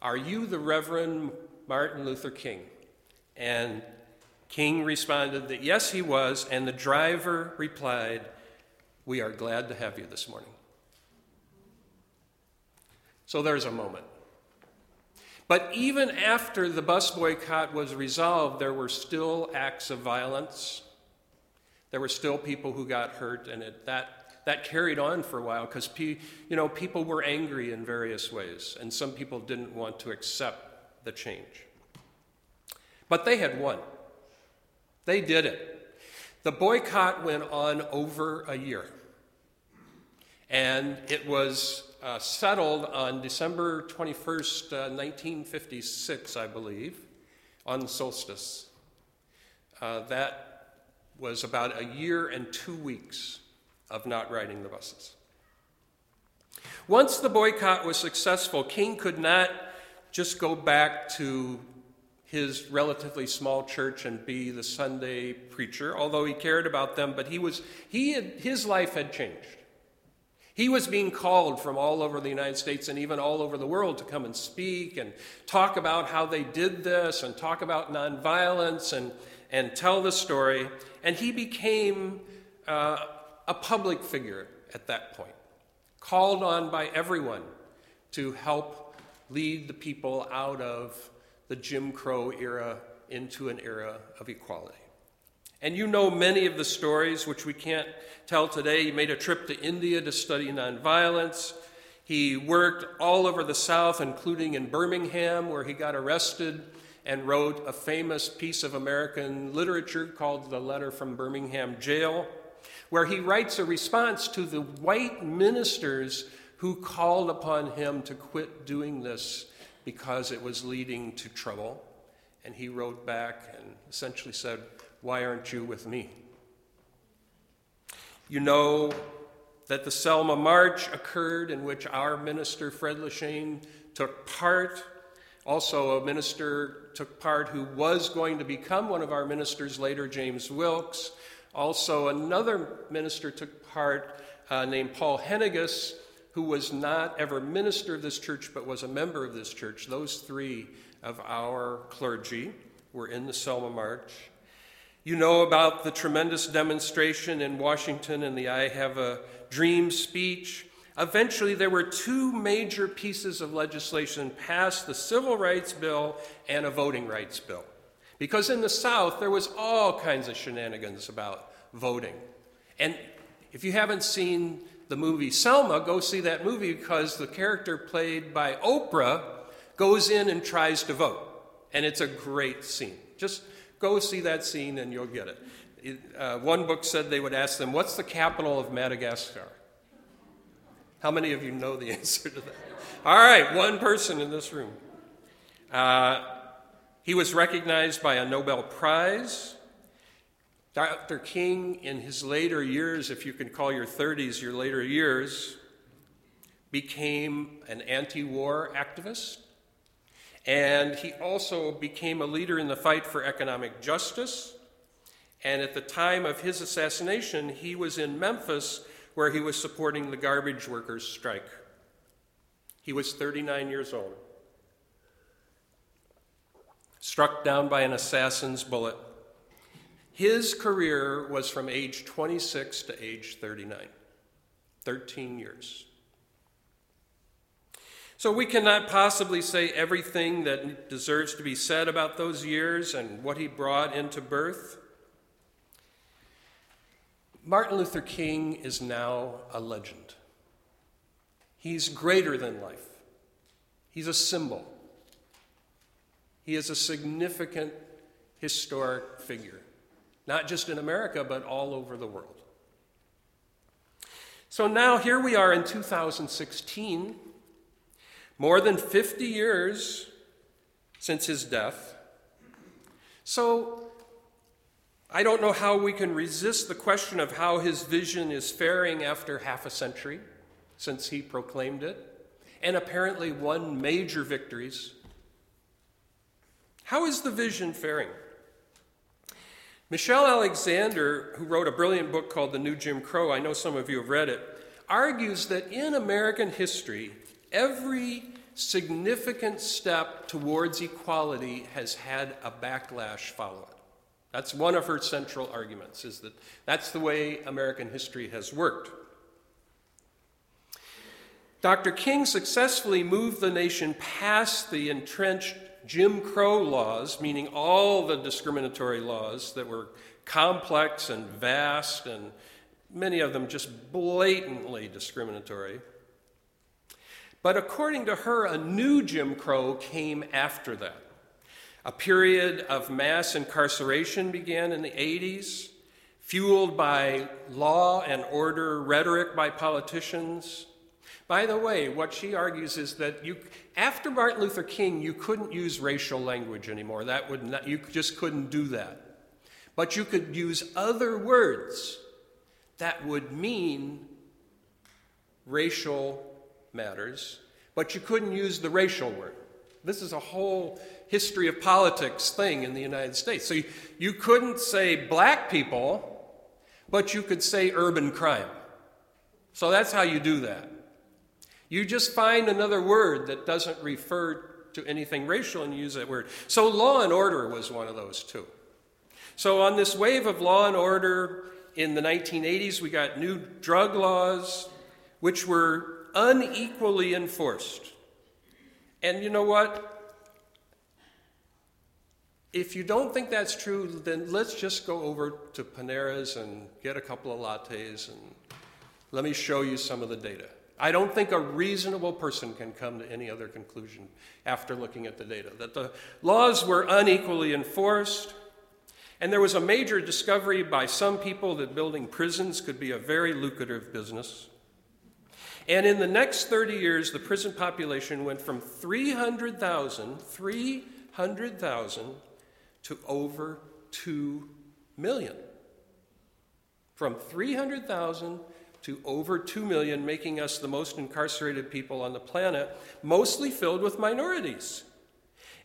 Are 0.00 0.16
you 0.16 0.46
the 0.46 0.60
Reverend 0.60 1.32
Martin 1.66 2.04
Luther 2.04 2.30
King? 2.30 2.60
And 3.38 3.82
King 4.48 4.84
responded 4.84 5.48
that 5.48 5.62
yes, 5.62 5.92
he 5.92 6.02
was, 6.02 6.46
and 6.50 6.66
the 6.66 6.72
driver 6.72 7.54
replied, 7.56 8.22
We 9.06 9.20
are 9.20 9.30
glad 9.30 9.68
to 9.68 9.74
have 9.74 9.98
you 9.98 10.06
this 10.10 10.28
morning. 10.28 10.50
So 13.24 13.42
there's 13.42 13.64
a 13.64 13.70
moment. 13.70 14.04
But 15.46 15.70
even 15.72 16.10
after 16.10 16.68
the 16.68 16.82
bus 16.82 17.10
boycott 17.10 17.72
was 17.72 17.94
resolved, 17.94 18.58
there 18.58 18.72
were 18.72 18.88
still 18.88 19.50
acts 19.54 19.90
of 19.90 20.00
violence. 20.00 20.82
There 21.90 22.00
were 22.00 22.08
still 22.08 22.36
people 22.36 22.72
who 22.72 22.86
got 22.86 23.12
hurt, 23.12 23.48
and 23.48 23.62
it, 23.62 23.86
that, 23.86 24.42
that 24.44 24.64
carried 24.64 24.98
on 24.98 25.22
for 25.22 25.38
a 25.38 25.42
while 25.42 25.64
because 25.64 25.88
you 25.96 26.16
know, 26.50 26.68
people 26.68 27.04
were 27.04 27.22
angry 27.22 27.72
in 27.72 27.84
various 27.84 28.30
ways, 28.32 28.76
and 28.78 28.92
some 28.92 29.12
people 29.12 29.40
didn't 29.40 29.74
want 29.74 29.98
to 30.00 30.10
accept 30.10 31.04
the 31.04 31.12
change. 31.12 31.67
But 33.08 33.24
they 33.24 33.38
had 33.38 33.60
won. 33.60 33.78
They 35.04 35.20
did 35.20 35.46
it. 35.46 35.98
The 36.42 36.52
boycott 36.52 37.24
went 37.24 37.44
on 37.44 37.82
over 37.90 38.42
a 38.42 38.56
year. 38.56 38.90
And 40.50 40.96
it 41.08 41.26
was 41.26 41.92
uh, 42.02 42.18
settled 42.18 42.84
on 42.86 43.20
December 43.20 43.82
21st, 43.82 44.72
uh, 44.72 44.90
1956, 44.90 46.36
I 46.36 46.46
believe, 46.46 46.96
on 47.66 47.88
solstice. 47.88 48.66
Uh, 49.80 50.00
that 50.08 50.74
was 51.18 51.44
about 51.44 51.80
a 51.80 51.84
year 51.84 52.28
and 52.28 52.52
two 52.52 52.76
weeks 52.76 53.40
of 53.90 54.06
not 54.06 54.30
riding 54.30 54.62
the 54.62 54.68
buses. 54.68 55.14
Once 56.86 57.18
the 57.18 57.28
boycott 57.28 57.84
was 57.84 57.96
successful, 57.96 58.64
King 58.64 58.96
could 58.96 59.18
not 59.18 59.50
just 60.12 60.38
go 60.38 60.54
back 60.54 61.08
to 61.08 61.58
his 62.28 62.70
relatively 62.70 63.26
small 63.26 63.64
church 63.64 64.04
and 64.04 64.24
be 64.26 64.50
the 64.50 64.62
Sunday 64.62 65.32
preacher, 65.32 65.96
although 65.96 66.26
he 66.26 66.34
cared 66.34 66.66
about 66.66 66.94
them, 66.94 67.14
but 67.16 67.28
he 67.28 67.38
was, 67.38 67.62
he 67.88 68.12
had, 68.12 68.24
his 68.36 68.66
life 68.66 68.92
had 68.92 69.14
changed. 69.14 69.56
He 70.52 70.68
was 70.68 70.86
being 70.86 71.10
called 71.10 71.58
from 71.58 71.78
all 71.78 72.02
over 72.02 72.20
the 72.20 72.28
United 72.28 72.58
States 72.58 72.88
and 72.88 72.98
even 72.98 73.18
all 73.18 73.40
over 73.40 73.56
the 73.56 73.66
world 73.66 73.96
to 73.98 74.04
come 74.04 74.26
and 74.26 74.36
speak 74.36 74.98
and 74.98 75.14
talk 75.46 75.78
about 75.78 76.10
how 76.10 76.26
they 76.26 76.42
did 76.42 76.84
this 76.84 77.22
and 77.22 77.34
talk 77.34 77.62
about 77.62 77.94
nonviolence 77.94 78.92
and, 78.92 79.10
and 79.50 79.74
tell 79.74 80.02
the 80.02 80.12
story. 80.12 80.68
And 81.02 81.16
he 81.16 81.32
became 81.32 82.20
uh, 82.66 82.98
a 83.46 83.54
public 83.54 84.02
figure 84.02 84.48
at 84.74 84.86
that 84.88 85.14
point, 85.16 85.34
called 85.98 86.42
on 86.42 86.70
by 86.70 86.88
everyone 86.88 87.42
to 88.12 88.32
help 88.32 88.96
lead 89.30 89.66
the 89.66 89.74
people 89.74 90.28
out 90.30 90.60
of 90.60 91.08
the 91.48 91.56
Jim 91.56 91.92
Crow 91.92 92.30
era 92.30 92.78
into 93.08 93.48
an 93.48 93.58
era 93.60 93.98
of 94.20 94.28
equality. 94.28 94.78
And 95.60 95.76
you 95.76 95.86
know 95.86 96.10
many 96.10 96.46
of 96.46 96.56
the 96.56 96.64
stories 96.64 97.26
which 97.26 97.44
we 97.44 97.52
can't 97.52 97.88
tell 98.26 98.46
today. 98.46 98.84
He 98.84 98.92
made 98.92 99.10
a 99.10 99.16
trip 99.16 99.48
to 99.48 99.58
India 99.60 100.00
to 100.00 100.12
study 100.12 100.52
nonviolence. 100.52 101.52
He 102.04 102.36
worked 102.36 103.00
all 103.00 103.26
over 103.26 103.42
the 103.42 103.54
South, 103.54 104.00
including 104.00 104.54
in 104.54 104.70
Birmingham, 104.70 105.48
where 105.48 105.64
he 105.64 105.72
got 105.72 105.96
arrested 105.96 106.62
and 107.04 107.26
wrote 107.26 107.66
a 107.66 107.72
famous 107.72 108.28
piece 108.28 108.62
of 108.62 108.74
American 108.74 109.52
literature 109.52 110.06
called 110.06 110.50
The 110.50 110.60
Letter 110.60 110.90
from 110.90 111.16
Birmingham 111.16 111.76
Jail, 111.80 112.26
where 112.90 113.06
he 113.06 113.18
writes 113.18 113.58
a 113.58 113.64
response 113.64 114.28
to 114.28 114.42
the 114.42 114.60
white 114.60 115.24
ministers 115.24 116.26
who 116.58 116.76
called 116.76 117.30
upon 117.30 117.72
him 117.72 118.02
to 118.02 118.14
quit 118.14 118.66
doing 118.66 119.02
this 119.02 119.46
because 119.88 120.32
it 120.32 120.42
was 120.42 120.66
leading 120.66 121.12
to 121.12 121.30
trouble. 121.30 121.82
And 122.44 122.54
he 122.54 122.68
wrote 122.68 123.06
back 123.06 123.40
and 123.56 123.74
essentially 123.88 124.34
said, 124.34 124.60
Why 125.00 125.24
aren't 125.24 125.50
you 125.50 125.64
with 125.64 125.86
me? 125.86 126.10
You 128.28 128.40
know 128.40 128.92
that 129.68 129.86
the 129.86 129.90
Selma 129.90 130.36
March 130.36 130.88
occurred 130.88 131.50
in 131.50 131.64
which 131.64 131.86
our 131.86 132.18
minister, 132.18 132.70
Fred 132.70 132.98
Leshane, 132.98 133.62
took 133.94 134.26
part. 134.26 134.84
Also, 135.46 135.98
a 136.02 136.04
minister 136.04 136.90
took 136.92 137.18
part 137.18 137.48
who 137.48 137.64
was 137.74 138.10
going 138.10 138.36
to 138.40 138.44
become 138.44 138.90
one 138.90 139.00
of 139.00 139.10
our 139.10 139.24
ministers 139.24 139.78
later, 139.78 140.06
James 140.06 140.50
Wilkes. 140.50 141.12
Also, 141.54 142.08
another 142.08 142.80
minister 142.90 143.30
took 143.30 143.66
part 143.70 144.20
uh, 144.50 144.66
named 144.66 144.92
Paul 144.92 145.18
Henniges, 145.18 145.94
who 146.38 146.44
was 146.44 146.72
not 146.72 147.18
ever 147.18 147.40
minister 147.40 147.96
of 147.96 148.02
this 148.02 148.16
church 148.16 148.54
but 148.54 148.64
was 148.64 148.84
a 148.84 148.88
member 148.88 149.24
of 149.24 149.34
this 149.34 149.52
church. 149.52 149.88
Those 149.88 150.18
three 150.18 150.68
of 151.02 151.20
our 151.26 151.80
clergy 151.90 152.52
were 152.92 153.08
in 153.08 153.26
the 153.26 153.32
Selma 153.32 153.68
March. 153.68 154.12
You 155.02 155.16
know 155.16 155.42
about 155.42 155.82
the 155.82 155.90
tremendous 155.90 156.46
demonstration 156.46 157.40
in 157.40 157.58
Washington 157.58 158.22
and 158.22 158.38
the 158.38 158.50
I 158.50 158.68
Have 158.68 158.98
a 158.98 159.18
Dream 159.50 159.90
speech. 159.90 160.64
Eventually, 160.96 161.54
there 161.54 161.70
were 161.70 161.82
two 161.82 162.30
major 162.30 162.86
pieces 162.86 163.40
of 163.40 163.52
legislation 163.52 164.30
passed 164.46 164.86
the 164.86 164.94
Civil 164.94 165.36
Rights 165.36 165.72
Bill 165.72 166.14
and 166.48 166.64
a 166.64 166.70
Voting 166.70 167.08
Rights 167.08 167.40
Bill. 167.40 167.64
Because 168.20 168.48
in 168.48 168.60
the 168.60 168.68
South, 168.68 169.18
there 169.18 169.32
was 169.32 169.48
all 169.58 169.98
kinds 169.98 170.28
of 170.28 170.36
shenanigans 170.36 171.08
about 171.08 171.50
voting. 171.74 172.14
And 172.78 172.96
if 173.52 173.64
you 173.64 173.72
haven't 173.72 174.04
seen 174.04 174.60
the 174.88 174.96
movie 174.96 175.30
Selma, 175.30 175.80
go 175.80 176.00
see 176.00 176.20
that 176.20 176.44
movie 176.44 176.72
because 176.72 177.16
the 177.16 177.26
character 177.26 177.76
played 177.78 178.32
by 178.32 178.54
Oprah 178.54 179.22
goes 179.76 180.10
in 180.10 180.28
and 180.28 180.44
tries 180.44 180.82
to 180.84 180.94
vote. 180.94 181.24
And 181.72 181.84
it's 181.84 182.00
a 182.00 182.06
great 182.06 182.64
scene. 182.64 182.96
Just 183.16 183.42
Go 183.78 183.98
see 184.00 184.20
that 184.20 184.44
scene 184.44 184.78
and 184.78 184.92
you'll 184.92 185.06
get 185.06 185.28
it. 185.28 185.38
it 185.82 186.00
uh, 186.18 186.38
one 186.38 186.66
book 186.66 186.84
said 186.84 187.10
they 187.10 187.20
would 187.20 187.34
ask 187.34 187.58
them, 187.58 187.72
What's 187.72 187.96
the 187.96 188.02
capital 188.02 188.58
of 188.58 188.72
Madagascar? 188.72 189.48
How 191.00 191.10
many 191.10 191.32
of 191.32 191.42
you 191.44 191.52
know 191.52 191.76
the 191.76 191.90
answer 191.92 192.28
to 192.28 192.40
that? 192.40 192.54
All 193.04 193.16
right, 193.16 193.54
one 193.54 193.78
person 193.78 194.20
in 194.20 194.30
this 194.30 194.52
room. 194.52 194.72
Uh, 195.72 196.24
he 197.02 197.14
was 197.14 197.34
recognized 197.34 198.02
by 198.02 198.16
a 198.16 198.28
Nobel 198.28 198.62
Prize. 198.64 199.54
Dr. 200.78 201.18
King, 201.18 201.74
in 201.82 202.02
his 202.02 202.22
later 202.22 202.62
years, 202.62 203.10
if 203.10 203.26
you 203.26 203.32
can 203.32 203.48
call 203.48 203.72
your 203.72 203.84
30s 203.84 204.40
your 204.40 204.52
later 204.52 204.80
years, 204.80 205.56
became 206.70 207.58
an 207.66 207.80
anti 207.80 208.22
war 208.22 208.70
activist. 208.76 209.38
And 210.46 210.94
he 210.94 211.14
also 211.14 211.72
became 211.72 212.22
a 212.22 212.26
leader 212.26 212.60
in 212.60 212.68
the 212.68 212.76
fight 212.76 213.08
for 213.08 213.24
economic 213.24 213.80
justice. 213.80 214.54
And 215.42 215.60
at 215.62 215.74
the 215.74 215.80
time 215.80 216.24
of 216.24 216.42
his 216.42 216.60
assassination, 216.60 217.48
he 217.48 217.74
was 217.74 217.98
in 217.98 218.16
Memphis 218.16 218.82
where 219.14 219.32
he 219.32 219.40
was 219.40 219.60
supporting 219.60 220.12
the 220.12 220.16
garbage 220.16 220.68
workers' 220.68 221.08
strike. 221.08 221.50
He 222.82 222.92
was 222.92 223.14
39 223.14 223.68
years 223.68 223.92
old. 223.92 224.14
Struck 227.00 227.42
down 227.42 227.68
by 227.68 227.80
an 227.80 227.92
assassin's 227.92 228.62
bullet. 228.62 228.94
His 230.18 230.52
career 230.52 231.28
was 231.28 231.48
from 231.48 231.68
age 231.68 232.04
26 232.04 232.82
to 232.82 233.04
age 233.04 233.36
39, 233.40 233.86
13 234.82 235.38
years. 235.38 235.84
So 238.16 238.32
we 238.32 238.44
cannot 238.44 238.88
possibly 238.88 239.40
say 239.40 239.68
everything 239.68 240.42
that 240.42 240.90
deserves 240.90 241.36
to 241.36 241.44
be 241.44 241.54
said 241.54 241.86
about 241.86 242.16
those 242.16 242.44
years 242.44 242.94
and 242.94 243.22
what 243.22 243.38
he 243.38 243.46
brought 243.46 243.94
into 243.94 244.20
birth. 244.20 244.78
Martin 247.44 247.78
Luther 247.78 248.00
King 248.00 248.54
is 248.54 248.82
now 248.82 249.34
a 249.52 249.60
legend. 249.60 250.14
He's 251.58 251.88
greater 251.88 252.36
than 252.36 252.60
life. 252.60 252.88
He's 253.92 254.08
a 254.08 254.14
symbol. 254.14 254.66
He 256.42 256.56
is 256.56 256.70
a 256.70 256.74
significant 256.74 257.72
historic 258.40 259.20
figure, 259.20 259.57
not 260.28 260.46
just 260.46 260.68
in 260.68 260.78
America, 260.78 261.24
but 261.24 261.42
all 261.42 261.72
over 261.72 261.96
the 261.96 262.06
world. 262.06 262.42
So 264.50 264.68
now 264.68 264.98
here 264.98 265.18
we 265.18 265.34
are 265.34 265.54
in 265.54 265.64
2016 265.64 267.16
more 268.36 268.60
than 268.60 268.76
50 268.76 269.24
years 269.24 270.10
since 270.98 271.26
his 271.26 271.44
death. 271.44 271.94
So, 273.24 273.84
I 275.10 275.22
don't 275.22 275.40
know 275.40 275.52
how 275.52 275.78
we 275.78 275.92
can 275.92 276.14
resist 276.14 276.68
the 276.68 276.74
question 276.74 277.20
of 277.20 277.36
how 277.36 277.58
his 277.58 277.82
vision 277.82 278.30
is 278.30 278.50
faring 278.50 279.02
after 279.04 279.38
half 279.38 279.64
a 279.64 279.70
century 279.70 280.20
since 280.76 281.08
he 281.08 281.22
proclaimed 281.22 281.82
it, 281.82 282.30
and 282.62 282.76
apparently 282.76 283.32
won 283.32 283.80
major 283.80 284.22
victories. 284.22 284.92
How 286.84 287.06
is 287.06 287.22
the 287.22 287.30
vision 287.30 287.72
faring? 287.72 288.08
Michelle 289.90 290.26
Alexander, 290.26 291.32
who 291.36 291.46
wrote 291.46 291.66
a 291.66 291.72
brilliant 291.72 292.12
book 292.12 292.28
called 292.28 292.52
The 292.52 292.58
New 292.58 292.76
Jim 292.76 293.00
Crow, 293.00 293.32
I 293.32 293.38
know 293.38 293.54
some 293.54 293.74
of 293.74 293.88
you 293.88 293.96
have 293.98 294.10
read 294.10 294.28
it, 294.28 294.40
argues 294.86 295.46
that 295.46 295.72
in 295.72 295.94
American 295.94 296.50
history, 296.50 297.12
every 297.52 298.22
significant 298.54 299.62
step 299.62 300.28
towards 300.28 300.82
equality 300.82 301.66
has 301.72 301.94
had 301.94 302.36
a 302.44 302.50
backlash 302.50 303.30
follow 303.30 303.66
it. 303.70 303.78
That's 304.30 304.52
one 304.52 304.74
of 304.74 304.84
her 304.86 304.98
central 304.98 305.48
arguments, 305.50 306.04
is 306.04 306.20
that 306.20 306.34
that's 306.66 306.90
the 306.90 307.00
way 307.00 307.38
American 307.44 307.88
history 307.88 308.28
has 308.28 308.52
worked. 308.52 308.90
Dr. 311.62 311.92
King 311.92 312.26
successfully 312.26 313.02
moved 313.02 313.40
the 313.40 313.50
nation 313.50 313.94
past 313.98 314.70
the 314.70 314.90
entrenched 314.90 315.56
Jim 315.88 316.20
Crow 316.20 316.62
laws, 316.62 317.18
meaning 317.18 317.48
all 317.48 318.06
the 318.06 318.16
discriminatory 318.16 319.00
laws 319.00 319.54
that 319.54 319.66
were 319.66 319.88
complex 320.26 321.08
and 321.08 321.24
vast, 321.26 322.06
and 322.06 322.30
many 322.92 323.20
of 323.20 323.32
them 323.32 323.48
just 323.48 323.90
blatantly 323.90 324.86
discriminatory. 324.86 325.80
But 327.42 327.56
according 327.56 328.04
to 328.04 328.14
her, 328.14 328.44
a 328.44 328.58
new 328.58 329.02
Jim 329.02 329.34
Crow 329.34 329.76
came 329.76 330.24
after 330.30 330.76
that. 330.76 331.04
A 331.86 331.92
period 331.92 332.66
of 332.68 332.90
mass 332.90 333.34
incarceration 333.34 334.30
began 334.30 334.72
in 334.72 334.82
the 334.82 334.90
80s, 334.90 335.70
fueled 336.20 336.76
by 336.76 337.30
law 337.48 338.02
and 338.02 338.26
order 338.30 338.82
rhetoric 338.82 339.34
by 339.34 339.48
politicians. 339.48 340.66
By 341.28 341.44
the 341.44 341.58
way, 341.58 341.90
what 341.90 342.14
she 342.14 342.34
argues 342.34 342.78
is 342.78 342.94
that 342.94 343.22
you, 343.22 343.36
after 343.76 344.10
Martin 344.10 344.40
Luther 344.40 344.62
King, 344.62 345.02
you 345.02 345.12
couldn't 345.12 345.52
use 345.52 345.78
racial 345.78 346.18
language 346.18 346.70
anymore. 346.70 347.04
That 347.04 347.28
would 347.28 347.44
not, 347.44 347.68
you 347.68 347.78
just 347.92 348.16
couldn't 348.16 348.50
do 348.50 348.64
that. 348.68 349.02
But 349.76 349.94
you 349.94 350.06
could 350.06 350.34
use 350.34 350.72
other 350.74 351.18
words 351.18 351.98
that 352.78 353.06
would 353.06 353.30
mean 353.30 354.06
racial 355.44 356.24
matters, 356.72 357.40
but 357.74 357.94
you 357.94 358.00
couldn't 358.00 358.32
use 358.32 358.60
the 358.60 358.70
racial 358.70 359.10
word. 359.10 359.34
This 359.84 360.00
is 360.00 360.14
a 360.14 360.18
whole 360.18 360.80
history 361.08 361.46
of 361.48 361.60
politics 361.60 362.30
thing 362.30 362.62
in 362.62 362.72
the 362.72 362.80
United 362.80 363.14
States. 363.14 363.44
So 363.44 363.54
you, 363.54 363.64
you 363.98 364.12
couldn't 364.14 364.60
say 364.60 365.06
black 365.06 365.50
people, 365.50 366.24
but 366.88 367.12
you 367.12 367.22
could 367.22 367.42
say 367.42 367.70
urban 367.70 368.12
crime. 368.12 368.48
So 369.52 369.70
that's 369.70 369.92
how 369.92 370.02
you 370.02 370.20
do 370.20 370.40
that. 370.40 370.70
You 371.68 371.84
just 371.84 372.14
find 372.14 372.48
another 372.48 372.80
word 372.80 373.26
that 373.26 373.46
doesn't 373.46 373.82
refer 373.82 374.44
to 374.72 374.86
anything 374.86 375.26
racial 375.26 375.64
and 375.64 375.74
use 375.74 375.94
that 375.94 376.08
word. 376.08 376.28
So 376.46 376.68
law 376.68 377.02
and 377.02 377.12
order 377.12 377.48
was 377.48 377.70
one 377.70 377.88
of 377.88 377.96
those 377.96 378.22
too. 378.22 378.46
So 379.36 379.62
on 379.62 379.76
this 379.76 379.94
wave 379.94 380.26
of 380.26 380.40
law 380.40 380.66
and 380.66 380.76
order 380.76 381.44
in 381.74 381.94
the 381.94 382.00
1980s, 382.00 382.80
we 382.80 382.90
got 382.90 383.20
new 383.20 383.38
drug 383.60 383.94
laws, 383.94 384.68
which 385.20 385.46
were 385.46 386.06
unequally 386.14 387.14
enforced. 387.14 387.92
And 389.02 389.22
you 389.22 389.30
know 389.30 389.44
what? 389.44 389.94
If 392.52 392.74
you 392.74 392.82
don't 392.82 393.12
think 393.12 393.30
that's 393.30 393.54
true, 393.54 394.00
then 394.04 394.32
let's 394.32 394.54
just 394.54 394.86
go 394.86 395.02
over 395.02 395.38
to 395.52 395.62
Panera's 395.62 396.36
and 396.36 396.66
get 396.82 396.96
a 396.96 397.00
couple 397.00 397.32
of 397.32 397.38
lattes 397.38 398.08
and 398.08 398.18
let 399.12 399.22
me 399.22 399.32
show 399.32 399.60
you 399.62 399.76
some 399.76 400.02
of 400.02 400.08
the 400.08 400.16
data. 400.16 400.48
I 400.80 400.92
don't 400.92 401.14
think 401.14 401.32
a 401.32 401.40
reasonable 401.40 402.12
person 402.12 402.54
can 402.54 402.72
come 402.72 403.00
to 403.00 403.12
any 403.12 403.30
other 403.30 403.48
conclusion 403.48 404.08
after 404.46 404.74
looking 404.74 405.06
at 405.06 405.18
the 405.18 405.24
data. 405.24 405.52
That 405.58 405.74
the 405.74 405.92
laws 406.22 406.64
were 406.64 406.86
unequally 406.88 407.52
enforced, 407.52 408.34
and 409.20 409.32
there 409.32 409.40
was 409.40 409.54
a 409.54 409.60
major 409.60 410.00
discovery 410.00 410.62
by 410.62 410.86
some 410.86 411.18
people 411.18 411.56
that 411.56 411.74
building 411.74 412.06
prisons 412.06 412.60
could 412.60 412.78
be 412.78 412.92
a 412.92 412.98
very 412.98 413.34
lucrative 413.34 413.92
business. 413.92 414.48
And 415.68 415.84
in 415.84 415.98
the 415.98 416.06
next 416.06 416.46
30 416.46 416.74
years, 416.74 417.12
the 417.12 417.18
prison 417.18 417.52
population 417.52 418.24
went 418.24 418.40
from 418.40 418.60
300,000, 418.60 420.18
300,000 420.22 422.04
to 422.84 422.98
over 423.06 423.58
2 423.90 424.48
million. 424.96 425.36
From 426.94 427.16
300,000 427.16 428.40
to 428.82 429.00
over 429.04 429.38
2 429.38 429.64
million, 429.64 430.06
making 430.06 430.40
us 430.40 430.58
the 430.58 430.68
most 430.68 430.98
incarcerated 430.98 431.70
people 431.70 432.00
on 432.00 432.12
the 432.12 432.20
planet, 432.20 432.76
mostly 433.02 433.50
filled 433.50 433.82
with 433.82 433.98
minorities. 433.98 434.84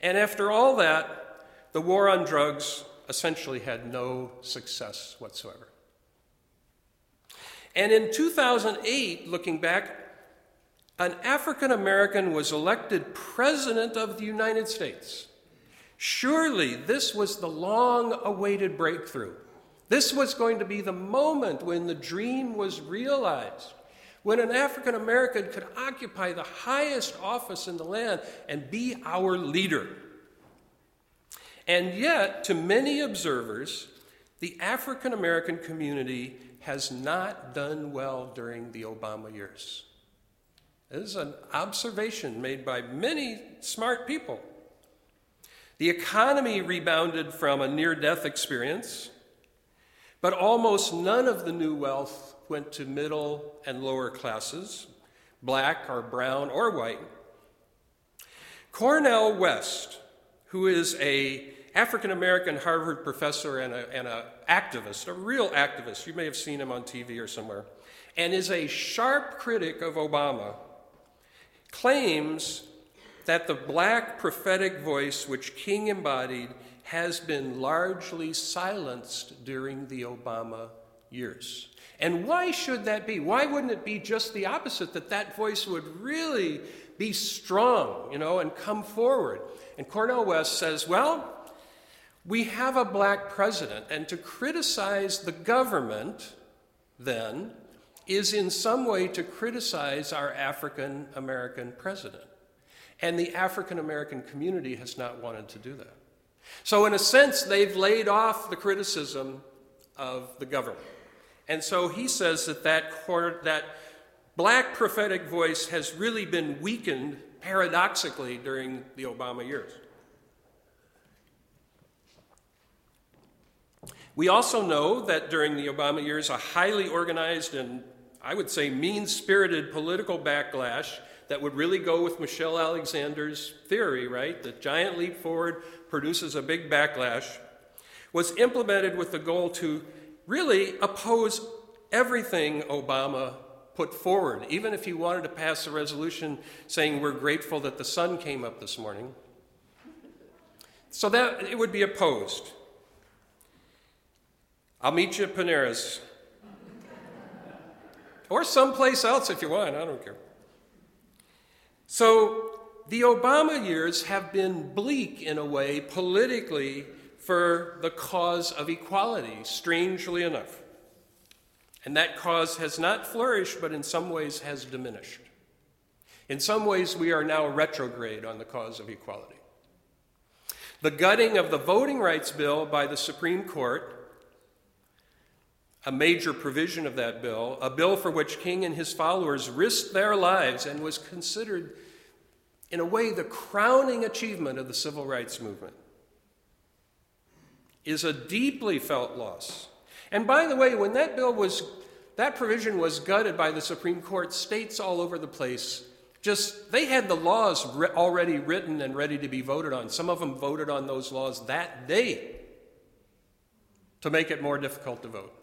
And 0.02 0.18
after 0.18 0.52
all 0.52 0.76
that, 0.78 1.48
the 1.72 1.82
war 1.82 2.10
on 2.10 2.26
drugs 2.26 2.84
essentially 3.10 3.60
had 3.60 3.92
no 3.92 4.32
success 4.42 5.16
whatsoever. 5.20 5.70
And 7.76 7.92
in 7.92 8.14
2008, 8.14 9.28
looking 9.28 9.60
back, 9.60 10.04
an 11.00 11.16
African 11.24 11.72
American 11.72 12.34
was 12.34 12.52
elected 12.52 13.16
president 13.16 13.98
of 13.98 14.18
the 14.18 14.26
United 14.26 14.68
States. 14.68 15.28
Surely 15.98 16.76
this 16.76 17.16
was 17.16 17.38
the 17.38 17.48
long 17.48 18.20
awaited 18.24 18.78
breakthrough. 18.78 19.34
This 19.94 20.12
was 20.12 20.34
going 20.34 20.58
to 20.58 20.66
be 20.66 20.82
the 20.82 20.92
moment 20.92 21.62
when 21.62 21.86
the 21.86 21.94
dream 21.94 22.56
was 22.56 22.82
realized, 22.82 23.74
when 24.24 24.40
an 24.40 24.50
African 24.50 24.96
American 24.96 25.52
could 25.52 25.68
occupy 25.78 26.34
the 26.34 26.42
highest 26.42 27.16
office 27.22 27.68
in 27.68 27.78
the 27.78 27.84
land 27.84 28.22
and 28.50 28.72
be 28.72 28.96
our 29.06 29.38
leader. 29.38 29.88
And 31.68 31.94
yet, 31.94 32.44
to 32.46 32.56
many 32.56 33.02
observers, 33.02 33.88
the 34.40 34.58
African 34.60 35.14
American 35.14 35.60
community 35.60 36.38
has 36.62 36.92
not 36.92 37.54
done 37.54 37.92
well 37.92 38.32
during 38.34 38.72
the 38.72 38.86
Obama 38.86 39.32
years. 39.32 39.84
This 40.90 41.10
is 41.10 41.16
an 41.18 41.36
observation 41.54 42.42
made 42.42 42.66
by 42.66 42.82
many 42.82 43.40
smart 43.60 44.08
people. 44.08 44.42
The 45.78 45.92
economy 45.92 46.62
rebounded 46.62 47.32
from 47.32 47.62
a 47.62 47.68
near 47.68 47.94
death 47.94 48.26
experience, 48.26 49.12
but 50.24 50.32
almost 50.32 50.94
none 50.94 51.28
of 51.28 51.44
the 51.44 51.52
new 51.52 51.76
wealth 51.76 52.36
went 52.48 52.72
to 52.72 52.86
middle 52.86 53.58
and 53.66 53.84
lower 53.84 54.10
classes, 54.10 54.88
black 55.42 55.90
or 55.90 56.02
brown 56.02 56.50
or 56.50 56.72
white. 56.72 57.02
Cornel 58.72 59.36
West, 59.36 60.00
who 60.46 60.68
is 60.68 60.96
a 61.02 61.54
African 61.76 62.10
American 62.10 62.56
Harvard 62.56 63.04
professor 63.04 63.60
and 63.60 63.74
an 63.74 64.24
activist, 64.48 65.10
a 65.10 65.14
real 65.14 65.50
activist. 65.50 66.08
You 66.08 66.14
may 66.14 66.24
have 66.24 66.38
seen 66.38 66.62
him 66.62 66.72
on 66.72 66.84
TV 66.84 67.22
or 67.22 67.28
somewhere, 67.28 67.66
and 68.16 68.34
is 68.34 68.50
a 68.50 68.68
sharp 68.68 69.40
critic 69.40 69.82
of 69.82 69.96
Obama, 69.96 70.56
claims 71.70 72.64
that 73.26 73.46
the 73.46 73.56
black 73.56 74.20
prophetic 74.20 74.80
voice 74.80 75.28
which 75.28 75.58
King 75.58 75.88
embodied 75.88 76.48
has 76.84 77.20
been 77.20 77.60
largely 77.60 78.34
silenced 78.34 79.44
during 79.46 79.88
the 79.88 80.04
Obama 80.04 80.70
years. 81.10 81.70
And 82.00 82.28
why 82.28 82.52
should 82.52 82.86
that 82.86 83.08
be? 83.08 83.20
Why 83.20 83.46
wouldn't 83.46 83.72
it 83.72 83.86
be 83.86 84.00
just 84.00 84.34
the 84.34 84.46
opposite, 84.46 84.94
that 84.94 85.10
that 85.10 85.36
voice 85.36 85.66
would 85.66 85.86
really 86.02 86.62
be 86.98 87.14
strong, 87.14 88.12
you 88.12 88.18
know, 88.18 88.40
and 88.40 88.54
come 88.56 88.84
forward? 88.84 89.42
And 89.78 89.88
Cornel 89.88 90.26
West 90.26 90.58
says, 90.60 90.88
well, 90.88 91.30
we 92.26 92.46
have 92.46 92.78
a 92.78 92.86
black 92.86 93.30
president, 93.30 93.86
and 93.90 94.08
to 94.08 94.18
criticize 94.18 95.20
the 95.20 95.32
government, 95.32 96.34
then, 97.00 97.52
is 98.08 98.34
in 98.34 98.50
some 98.50 98.86
way 98.86 99.08
to 99.10 99.24
criticize 99.24 100.14
our 100.14 100.34
African 100.34 101.08
American 101.16 101.74
president. 101.78 102.24
And 103.02 103.20
the 103.20 103.36
African 103.36 103.80
American 103.80 104.22
community 104.24 104.76
has 104.76 104.98
not 104.98 105.22
wanted 105.22 105.48
to 105.50 105.60
do 105.60 105.74
that. 105.76 105.94
So, 106.64 106.86
in 106.86 106.94
a 106.94 107.00
sense, 107.00 107.44
they've 107.44 107.76
laid 107.76 108.08
off 108.08 108.50
the 108.50 108.56
criticism 108.56 109.42
of 109.98 110.38
the 110.40 110.46
government. 110.46 110.86
And 111.48 111.64
so 111.64 111.88
he 111.88 112.08
says 112.08 112.46
that 112.46 112.64
that, 112.64 112.84
that 113.44 113.64
black 114.36 114.74
prophetic 114.74 115.24
voice 115.24 115.68
has 115.68 115.94
really 115.94 116.26
been 116.26 116.60
weakened 116.62 117.18
paradoxically 117.42 118.38
during 118.38 118.84
the 118.96 119.04
Obama 119.04 119.46
years. 119.46 119.74
We 124.16 124.30
also 124.30 124.66
know 124.66 125.02
that 125.02 125.30
during 125.30 125.58
the 125.58 125.68
Obama 125.68 126.04
years, 126.04 126.30
a 126.30 126.38
highly 126.38 126.88
organized 126.88 127.56
and 127.56 127.84
I 128.22 128.36
would 128.36 128.50
say 128.50 128.70
mean 128.70 129.06
spirited 129.06 129.74
political 129.74 130.18
backlash 130.18 131.00
that 131.30 131.42
would 131.42 131.56
really 131.56 131.80
go 131.80 132.04
with 132.04 132.20
Michelle 132.20 132.60
Alexander's 132.60 133.54
theory, 133.68 134.08
right? 134.08 134.42
The 134.42 134.52
giant 134.52 134.98
leap 134.98 135.18
forward 135.18 135.64
produces 135.90 136.36
a 136.36 136.42
big 136.42 136.70
backlash, 136.70 137.38
was 138.12 138.36
implemented 138.38 138.98
with 138.98 139.12
the 139.12 139.20
goal 139.20 139.50
to 139.52 139.84
really 140.28 140.78
oppose 140.80 141.46
everything 141.92 142.62
Obama 142.64 143.36
put 143.76 143.94
forward, 143.94 144.46
even 144.50 144.74
if 144.74 144.86
he 144.86 144.94
wanted 144.94 145.24
to 145.24 145.30
pass 145.30 145.66
a 145.68 145.72
resolution 145.72 146.38
saying, 146.68 147.02
We're 147.02 147.12
grateful 147.12 147.60
that 147.62 147.78
the 147.78 147.84
sun 147.84 148.18
came 148.18 148.44
up 148.44 148.60
this 148.60 148.78
morning. 148.78 149.14
So 150.90 151.10
that 151.10 151.44
it 151.44 151.58
would 151.58 151.72
be 151.72 151.82
opposed. 151.82 152.52
I'll 154.80 154.92
meet 154.92 155.18
you 155.18 155.24
at 155.24 155.36
Panera's. 155.36 156.02
or 158.30 158.44
someplace 158.44 159.04
else 159.04 159.30
if 159.30 159.42
you 159.42 159.50
want, 159.50 159.76
I 159.76 159.86
don't 159.86 160.04
care. 160.04 160.18
So 161.94 162.50
the 162.88 163.02
Obama 163.02 163.64
years 163.64 164.02
have 164.06 164.34
been 164.34 164.74
bleak 164.74 165.22
in 165.22 165.38
a 165.38 165.46
way 165.46 165.80
politically 165.80 166.88
for 167.20 167.78
the 167.84 167.92
cause 167.92 168.52
of 168.52 168.68
equality, 168.68 169.38
strangely 169.44 170.24
enough. 170.24 170.64
And 171.86 171.96
that 171.96 172.18
cause 172.18 172.58
has 172.58 172.80
not 172.80 173.06
flourished, 173.06 173.62
but 173.62 173.74
in 173.74 173.84
some 173.84 174.10
ways 174.10 174.40
has 174.40 174.66
diminished. 174.66 175.20
In 176.30 176.40
some 176.40 176.66
ways, 176.66 176.98
we 176.98 177.12
are 177.12 177.24
now 177.24 177.46
retrograde 177.46 178.26
on 178.26 178.40
the 178.40 178.46
cause 178.46 178.80
of 178.80 178.90
equality. 178.90 179.36
The 180.82 180.90
gutting 180.90 181.38
of 181.38 181.52
the 181.52 181.60
voting 181.60 182.00
rights 182.00 182.32
bill 182.32 182.66
by 182.66 182.88
the 182.88 182.98
Supreme 182.98 183.44
Court 183.44 184.04
a 185.86 185.92
major 185.92 186.34
provision 186.34 186.88
of 186.88 186.96
that 186.96 187.22
bill, 187.22 187.58
a 187.62 187.70
bill 187.70 187.98
for 187.98 188.10
which 188.10 188.40
King 188.40 188.64
and 188.64 188.76
his 188.76 188.94
followers 188.94 189.50
risked 189.50 189.94
their 189.94 190.16
lives 190.16 190.66
and 190.66 190.80
was 190.80 190.98
considered, 190.98 191.76
in 192.72 192.80
a 192.80 192.86
way, 192.86 193.12
the 193.12 193.24
crowning 193.24 194.06
achievement 194.06 194.60
of 194.60 194.68
the 194.68 194.74
civil 194.74 195.06
rights 195.06 195.40
movement, 195.40 195.74
is 197.86 198.04
a 198.04 198.14
deeply 198.14 198.80
felt 198.80 199.18
loss. 199.18 199.68
And 200.12 200.26
by 200.26 200.48
the 200.48 200.56
way, 200.56 200.76
when 200.76 200.94
that 200.94 201.16
bill 201.16 201.34
was, 201.34 201.64
that 202.16 202.36
provision 202.36 202.78
was 202.78 203.00
gutted 203.00 203.38
by 203.38 203.52
the 203.52 203.62
Supreme 203.62 204.02
Court, 204.02 204.34
states 204.34 204.80
all 204.80 205.02
over 205.02 205.18
the 205.18 205.28
place 205.28 205.84
just, 206.24 206.72
they 206.72 206.86
had 206.86 207.10
the 207.10 207.18
laws 207.18 207.66
already 207.66 208.40
written 208.40 208.82
and 208.82 208.96
ready 208.96 209.18
to 209.18 209.28
be 209.28 209.42
voted 209.42 209.74
on. 209.74 209.90
Some 209.90 210.10
of 210.10 210.22
them 210.22 210.36
voted 210.36 210.70
on 210.70 210.88
those 210.88 211.12
laws 211.12 211.46
that 211.48 211.86
day 211.86 212.38
to 214.00 214.10
make 214.10 214.32
it 214.32 214.42
more 214.42 214.58
difficult 214.58 215.02
to 215.04 215.10
vote. 215.10 215.34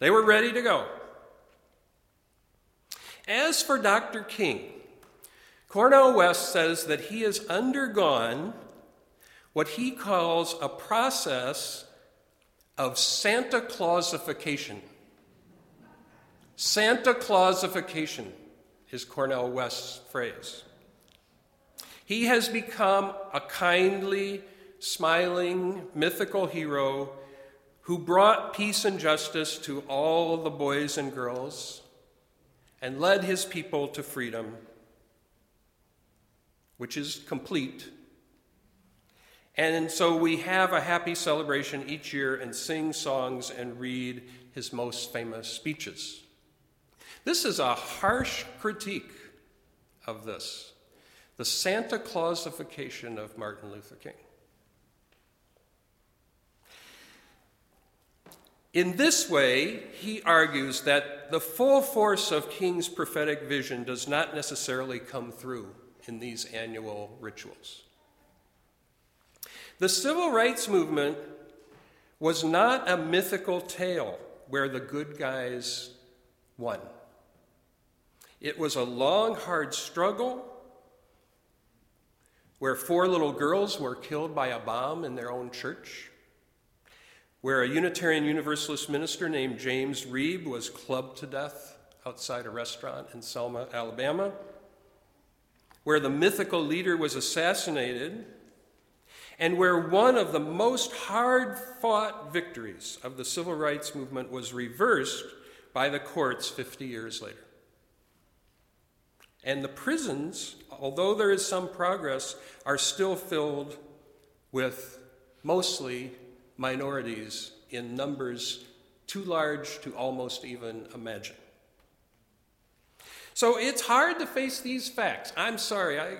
They 0.00 0.10
were 0.10 0.24
ready 0.24 0.52
to 0.52 0.60
go. 0.60 0.86
As 3.28 3.62
for 3.62 3.78
Dr. 3.78 4.22
King, 4.22 4.72
Cornel 5.76 6.14
West 6.14 6.54
says 6.54 6.84
that 6.84 7.02
he 7.02 7.20
has 7.20 7.44
undergone 7.50 8.54
what 9.52 9.68
he 9.68 9.90
calls 9.90 10.56
a 10.62 10.70
process 10.70 11.84
of 12.78 12.96
Santa 12.96 13.60
Clausification. 13.60 14.78
Santa 16.56 17.12
Clausification 17.12 18.28
is 18.90 19.04
Cornel 19.04 19.50
West's 19.50 20.00
phrase. 20.10 20.62
He 22.06 22.24
has 22.24 22.48
become 22.48 23.12
a 23.34 23.40
kindly, 23.40 24.42
smiling, 24.78 25.88
mythical 25.94 26.46
hero 26.46 27.10
who 27.82 27.98
brought 27.98 28.54
peace 28.54 28.86
and 28.86 28.98
justice 28.98 29.58
to 29.58 29.80
all 29.88 30.38
the 30.38 30.48
boys 30.48 30.96
and 30.96 31.14
girls 31.14 31.82
and 32.80 32.98
led 32.98 33.24
his 33.24 33.44
people 33.44 33.88
to 33.88 34.02
freedom, 34.02 34.56
which 36.76 36.96
is 36.96 37.22
complete. 37.26 37.90
And 39.56 39.90
so 39.90 40.16
we 40.16 40.38
have 40.38 40.72
a 40.72 40.80
happy 40.80 41.14
celebration 41.14 41.88
each 41.88 42.12
year 42.12 42.36
and 42.36 42.54
sing 42.54 42.92
songs 42.92 43.50
and 43.50 43.80
read 43.80 44.22
his 44.52 44.72
most 44.72 45.12
famous 45.12 45.48
speeches. 45.48 46.22
This 47.24 47.44
is 47.44 47.58
a 47.58 47.74
harsh 47.74 48.44
critique 48.60 49.12
of 50.06 50.24
this 50.24 50.72
the 51.36 51.44
Santa 51.44 51.98
Clausification 51.98 53.18
of 53.18 53.36
Martin 53.36 53.70
Luther 53.70 53.96
King. 53.96 54.14
In 58.72 58.96
this 58.96 59.28
way, 59.28 59.82
he 60.00 60.22
argues 60.22 60.82
that 60.82 61.30
the 61.30 61.40
full 61.40 61.82
force 61.82 62.30
of 62.30 62.50
King's 62.50 62.88
prophetic 62.88 63.42
vision 63.42 63.84
does 63.84 64.08
not 64.08 64.34
necessarily 64.34 64.98
come 64.98 65.30
through 65.30 65.68
in 66.06 66.18
these 66.18 66.44
annual 66.46 67.16
rituals. 67.20 67.82
The 69.78 69.88
civil 69.88 70.30
rights 70.30 70.68
movement 70.68 71.18
was 72.18 72.42
not 72.42 72.88
a 72.88 72.96
mythical 72.96 73.60
tale 73.60 74.18
where 74.48 74.68
the 74.68 74.80
good 74.80 75.18
guys 75.18 75.90
won. 76.56 76.80
It 78.40 78.58
was 78.58 78.76
a 78.76 78.84
long, 78.84 79.34
hard 79.34 79.74
struggle 79.74 80.44
where 82.58 82.74
four 82.74 83.06
little 83.06 83.32
girls 83.32 83.78
were 83.78 83.94
killed 83.94 84.34
by 84.34 84.48
a 84.48 84.58
bomb 84.58 85.04
in 85.04 85.14
their 85.14 85.30
own 85.30 85.50
church 85.50 86.10
where 87.42 87.62
a 87.62 87.68
Unitarian 87.68 88.24
Universalist 88.24 88.88
minister 88.88 89.28
named 89.28 89.58
James 89.58 90.04
Reeb 90.06 90.46
was 90.46 90.70
clubbed 90.70 91.18
to 91.18 91.26
death 91.26 91.76
outside 92.06 92.46
a 92.46 92.50
restaurant 92.50 93.08
in 93.14 93.20
Selma, 93.20 93.68
Alabama, 93.72 94.32
where 95.86 96.00
the 96.00 96.10
mythical 96.10 96.60
leader 96.60 96.96
was 96.96 97.14
assassinated, 97.14 98.24
and 99.38 99.56
where 99.56 99.78
one 99.78 100.18
of 100.18 100.32
the 100.32 100.40
most 100.40 100.90
hard 100.90 101.56
fought 101.80 102.32
victories 102.32 102.98
of 103.04 103.16
the 103.16 103.24
civil 103.24 103.54
rights 103.54 103.94
movement 103.94 104.28
was 104.28 104.52
reversed 104.52 105.24
by 105.72 105.88
the 105.88 106.00
courts 106.00 106.48
50 106.48 106.84
years 106.86 107.22
later. 107.22 107.44
And 109.44 109.62
the 109.62 109.68
prisons, 109.68 110.56
although 110.72 111.14
there 111.14 111.30
is 111.30 111.46
some 111.46 111.68
progress, 111.68 112.34
are 112.66 112.78
still 112.78 113.14
filled 113.14 113.76
with 114.50 114.98
mostly 115.44 116.10
minorities 116.56 117.52
in 117.70 117.94
numbers 117.94 118.64
too 119.06 119.22
large 119.22 119.80
to 119.82 119.94
almost 119.94 120.44
even 120.44 120.88
imagine. 120.92 121.36
So 123.36 123.58
it's 123.58 123.82
hard 123.82 124.18
to 124.20 124.26
face 124.26 124.60
these 124.60 124.88
facts. 124.88 125.30
I'm 125.36 125.58
sorry, 125.58 126.00
I, 126.00 126.16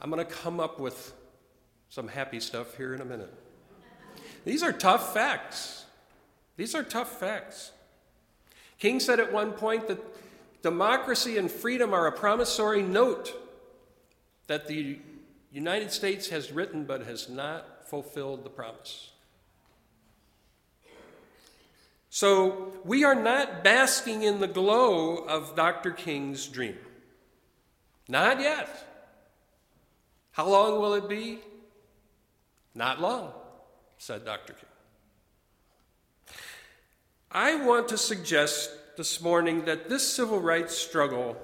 I'm 0.00 0.08
going 0.08 0.26
to 0.26 0.32
come 0.32 0.58
up 0.58 0.80
with 0.80 1.12
some 1.90 2.08
happy 2.08 2.40
stuff 2.40 2.78
here 2.78 2.94
in 2.94 3.02
a 3.02 3.04
minute. 3.04 3.30
These 4.46 4.62
are 4.62 4.72
tough 4.72 5.12
facts. 5.12 5.84
These 6.56 6.74
are 6.74 6.82
tough 6.82 7.20
facts. 7.20 7.72
King 8.78 9.00
said 9.00 9.20
at 9.20 9.30
one 9.30 9.52
point 9.52 9.86
that 9.88 10.02
democracy 10.62 11.36
and 11.36 11.50
freedom 11.50 11.92
are 11.92 12.06
a 12.06 12.12
promissory 12.12 12.82
note 12.82 13.34
that 14.46 14.66
the 14.66 14.98
United 15.52 15.92
States 15.92 16.30
has 16.30 16.50
written 16.50 16.84
but 16.84 17.02
has 17.02 17.28
not 17.28 17.86
fulfilled 17.86 18.44
the 18.44 18.50
promise. 18.50 19.09
So 22.10 22.72
we 22.84 23.04
are 23.04 23.14
not 23.14 23.62
basking 23.62 24.24
in 24.24 24.40
the 24.40 24.48
glow 24.48 25.18
of 25.18 25.54
Dr. 25.54 25.92
King's 25.92 26.48
dream. 26.48 26.76
Not 28.08 28.40
yet. 28.40 28.68
How 30.32 30.48
long 30.48 30.80
will 30.80 30.94
it 30.94 31.08
be? 31.08 31.38
Not 32.74 33.00
long, 33.00 33.32
said 33.96 34.24
Dr. 34.24 34.54
King. 34.54 36.36
I 37.30 37.64
want 37.64 37.88
to 37.88 37.96
suggest 37.96 38.72
this 38.96 39.20
morning 39.20 39.64
that 39.66 39.88
this 39.88 40.06
civil 40.06 40.40
rights 40.40 40.76
struggle 40.76 41.36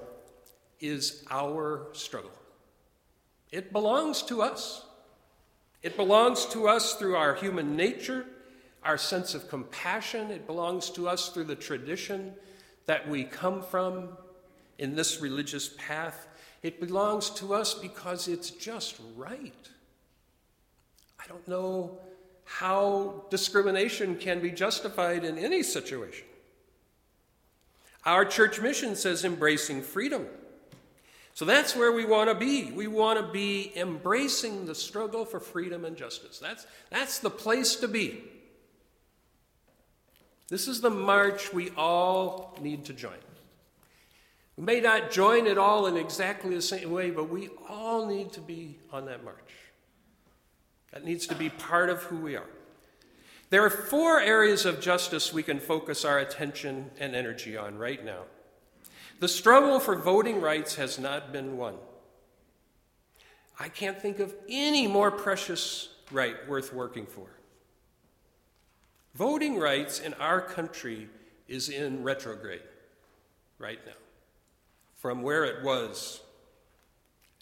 is 0.81 1.23
our 1.31 1.87
struggle. 1.93 2.31
It 3.53 3.71
belongs 3.71 4.21
to 4.23 4.41
us. 4.41 4.85
It 5.81 5.95
belongs 5.95 6.45
to 6.47 6.67
us 6.67 6.95
through 6.95 7.15
our 7.15 7.35
human 7.35 7.77
nature 7.77 8.25
our 8.83 8.97
sense 8.97 9.33
of 9.33 9.49
compassion. 9.49 10.31
It 10.31 10.47
belongs 10.47 10.89
to 10.91 11.07
us 11.07 11.29
through 11.29 11.45
the 11.45 11.55
tradition 11.55 12.33
that 12.85 13.07
we 13.09 13.23
come 13.23 13.61
from 13.61 14.09
in 14.77 14.95
this 14.95 15.21
religious 15.21 15.69
path. 15.77 16.27
It 16.63 16.79
belongs 16.79 17.29
to 17.31 17.53
us 17.53 17.73
because 17.73 18.27
it's 18.27 18.49
just 18.49 18.97
right. 19.15 19.69
I 21.19 21.27
don't 21.27 21.47
know 21.47 21.99
how 22.45 23.25
discrimination 23.29 24.15
can 24.15 24.39
be 24.39 24.51
justified 24.51 25.25
in 25.25 25.37
any 25.37 25.63
situation. 25.63 26.25
Our 28.05 28.23
church 28.23 28.61
mission 28.61 28.95
says 28.95 29.25
embracing 29.25 29.81
freedom. 29.81 30.27
So 31.33 31.45
that's 31.45 31.75
where 31.75 31.91
we 31.91 32.05
want 32.05 32.29
to 32.29 32.35
be. 32.35 32.71
We 32.71 32.87
want 32.87 33.19
to 33.19 33.31
be 33.31 33.73
embracing 33.75 34.65
the 34.65 34.73
struggle 34.73 35.25
for 35.25 35.39
freedom 35.39 35.85
and 35.85 35.95
justice. 35.95 36.39
That's, 36.39 36.65
that's 36.89 37.19
the 37.19 37.29
place 37.29 37.75
to 37.75 37.87
be. 37.87 38.23
This 40.49 40.67
is 40.67 40.81
the 40.81 40.89
march 40.89 41.53
we 41.53 41.71
all 41.71 42.57
need 42.61 42.85
to 42.85 42.93
join. 42.93 43.17
We 44.55 44.63
may 44.63 44.79
not 44.79 45.11
join 45.11 45.45
it 45.45 45.57
all 45.57 45.85
in 45.87 45.97
exactly 45.97 46.55
the 46.55 46.61
same 46.61 46.89
way, 46.91 47.11
but 47.11 47.29
we 47.29 47.49
all 47.69 48.07
need 48.07 48.31
to 48.33 48.41
be 48.41 48.79
on 48.91 49.05
that 49.05 49.23
march. 49.23 49.53
That 50.91 51.05
needs 51.05 51.27
to 51.27 51.35
be 51.35 51.49
part 51.49 51.89
of 51.89 52.03
who 52.03 52.17
we 52.17 52.35
are. 52.35 52.49
There 53.49 53.63
are 53.63 53.69
four 53.69 54.19
areas 54.19 54.65
of 54.65 54.81
justice 54.81 55.31
we 55.31 55.43
can 55.43 55.59
focus 55.59 56.03
our 56.03 56.19
attention 56.19 56.91
and 56.99 57.15
energy 57.15 57.55
on 57.55 57.77
right 57.77 58.03
now. 58.03 58.23
The 59.19 59.27
struggle 59.27 59.79
for 59.79 59.95
voting 59.95 60.41
rights 60.41 60.75
has 60.75 60.99
not 60.99 61.31
been 61.31 61.57
won. 61.57 61.75
I 63.59 63.69
can't 63.69 63.99
think 63.99 64.19
of 64.19 64.33
any 64.49 64.87
more 64.87 65.11
precious 65.11 65.89
right 66.11 66.35
worth 66.47 66.73
working 66.73 67.05
for. 67.05 67.27
Voting 69.17 69.57
rights 69.57 69.99
in 69.99 70.13
our 70.15 70.39
country 70.39 71.09
is 71.47 71.69
in 71.69 72.03
retrograde 72.03 72.61
right 73.57 73.79
now 73.83 73.97
from 74.93 75.23
where 75.23 75.43
it 75.43 75.63
was 75.63 76.21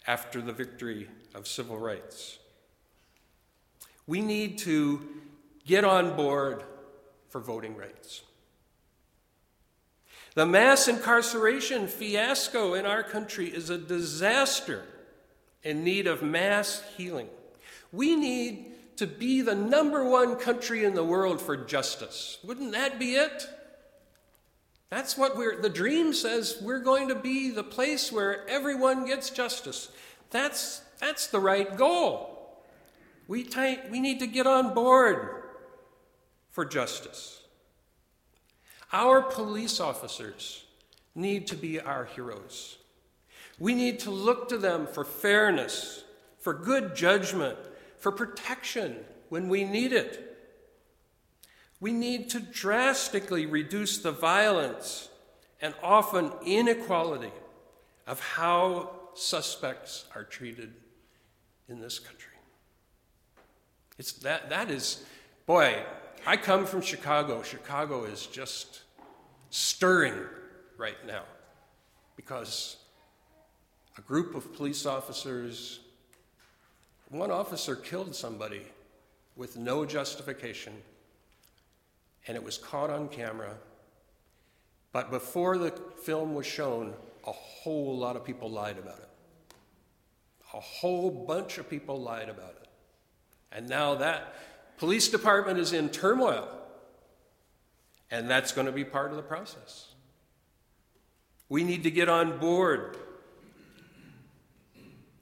after 0.06 0.40
the 0.40 0.54
victory 0.54 1.06
of 1.34 1.46
civil 1.46 1.78
rights. 1.78 2.38
We 4.06 4.22
need 4.22 4.56
to 4.60 5.06
get 5.66 5.84
on 5.84 6.16
board 6.16 6.62
for 7.28 7.42
voting 7.42 7.76
rights. 7.76 8.22
The 10.34 10.46
mass 10.46 10.88
incarceration 10.88 11.88
fiasco 11.88 12.72
in 12.72 12.86
our 12.86 13.02
country 13.02 13.48
is 13.48 13.68
a 13.68 13.76
disaster 13.76 14.82
in 15.62 15.84
need 15.84 16.06
of 16.06 16.22
mass 16.22 16.82
healing. 16.96 17.28
We 17.92 18.16
need 18.16 18.72
to 18.96 19.06
be 19.06 19.42
the 19.42 19.54
number 19.54 20.04
one 20.04 20.36
country 20.36 20.84
in 20.84 20.94
the 20.94 21.04
world 21.04 21.40
for 21.40 21.56
justice. 21.56 22.38
Wouldn't 22.42 22.72
that 22.72 22.98
be 22.98 23.14
it? 23.14 23.46
That's 24.88 25.18
what 25.18 25.36
we're, 25.36 25.60
the 25.60 25.68
dream 25.68 26.12
says 26.12 26.58
we're 26.62 26.78
going 26.78 27.08
to 27.08 27.14
be 27.14 27.50
the 27.50 27.64
place 27.64 28.12
where 28.12 28.48
everyone 28.48 29.06
gets 29.06 29.30
justice. 29.30 29.90
That's, 30.30 30.80
that's 30.98 31.26
the 31.26 31.40
right 31.40 31.76
goal. 31.76 32.62
We, 33.28 33.42
t- 33.42 33.80
we 33.90 34.00
need 34.00 34.20
to 34.20 34.26
get 34.26 34.46
on 34.46 34.74
board 34.74 35.42
for 36.50 36.64
justice. 36.64 37.42
Our 38.92 39.22
police 39.22 39.80
officers 39.80 40.64
need 41.14 41.48
to 41.48 41.56
be 41.56 41.80
our 41.80 42.04
heroes. 42.04 42.78
We 43.58 43.74
need 43.74 44.00
to 44.00 44.10
look 44.10 44.48
to 44.50 44.58
them 44.58 44.86
for 44.86 45.04
fairness, 45.04 46.04
for 46.38 46.54
good 46.54 46.94
judgment, 46.94 47.58
for 48.06 48.12
protection 48.12 48.94
when 49.30 49.48
we 49.48 49.64
need 49.64 49.92
it. 49.92 50.38
We 51.80 51.92
need 51.92 52.30
to 52.30 52.38
drastically 52.38 53.46
reduce 53.46 53.98
the 53.98 54.12
violence 54.12 55.08
and 55.60 55.74
often 55.82 56.30
inequality 56.44 57.32
of 58.06 58.20
how 58.20 58.92
suspects 59.14 60.04
are 60.14 60.22
treated 60.22 60.72
in 61.68 61.80
this 61.80 61.98
country. 61.98 62.34
It's 63.98 64.12
that, 64.12 64.50
that 64.50 64.70
is, 64.70 65.04
boy, 65.44 65.74
I 66.24 66.36
come 66.36 66.64
from 66.64 66.82
Chicago. 66.82 67.42
Chicago 67.42 68.04
is 68.04 68.28
just 68.28 68.82
stirring 69.50 70.14
right 70.78 71.04
now 71.08 71.24
because 72.14 72.76
a 73.98 74.00
group 74.00 74.36
of 74.36 74.54
police 74.54 74.86
officers 74.86 75.80
one 77.08 77.30
officer 77.30 77.76
killed 77.76 78.14
somebody 78.14 78.62
with 79.36 79.56
no 79.56 79.84
justification, 79.84 80.72
and 82.26 82.36
it 82.36 82.42
was 82.42 82.58
caught 82.58 82.90
on 82.90 83.08
camera. 83.08 83.54
But 84.92 85.10
before 85.10 85.58
the 85.58 85.70
film 86.02 86.34
was 86.34 86.46
shown, 86.46 86.94
a 87.26 87.32
whole 87.32 87.96
lot 87.96 88.16
of 88.16 88.24
people 88.24 88.50
lied 88.50 88.78
about 88.78 88.98
it. 88.98 89.08
A 90.54 90.60
whole 90.60 91.10
bunch 91.10 91.58
of 91.58 91.68
people 91.68 92.00
lied 92.00 92.28
about 92.28 92.54
it. 92.62 92.68
And 93.52 93.68
now 93.68 93.94
that 93.96 94.34
police 94.78 95.08
department 95.08 95.58
is 95.58 95.72
in 95.72 95.90
turmoil. 95.90 96.48
And 98.10 98.30
that's 98.30 98.52
going 98.52 98.66
to 98.66 98.72
be 98.72 98.84
part 98.84 99.10
of 99.10 99.16
the 99.16 99.22
process. 99.22 99.88
We 101.48 101.64
need 101.64 101.82
to 101.82 101.90
get 101.90 102.08
on 102.08 102.38
board 102.38 102.96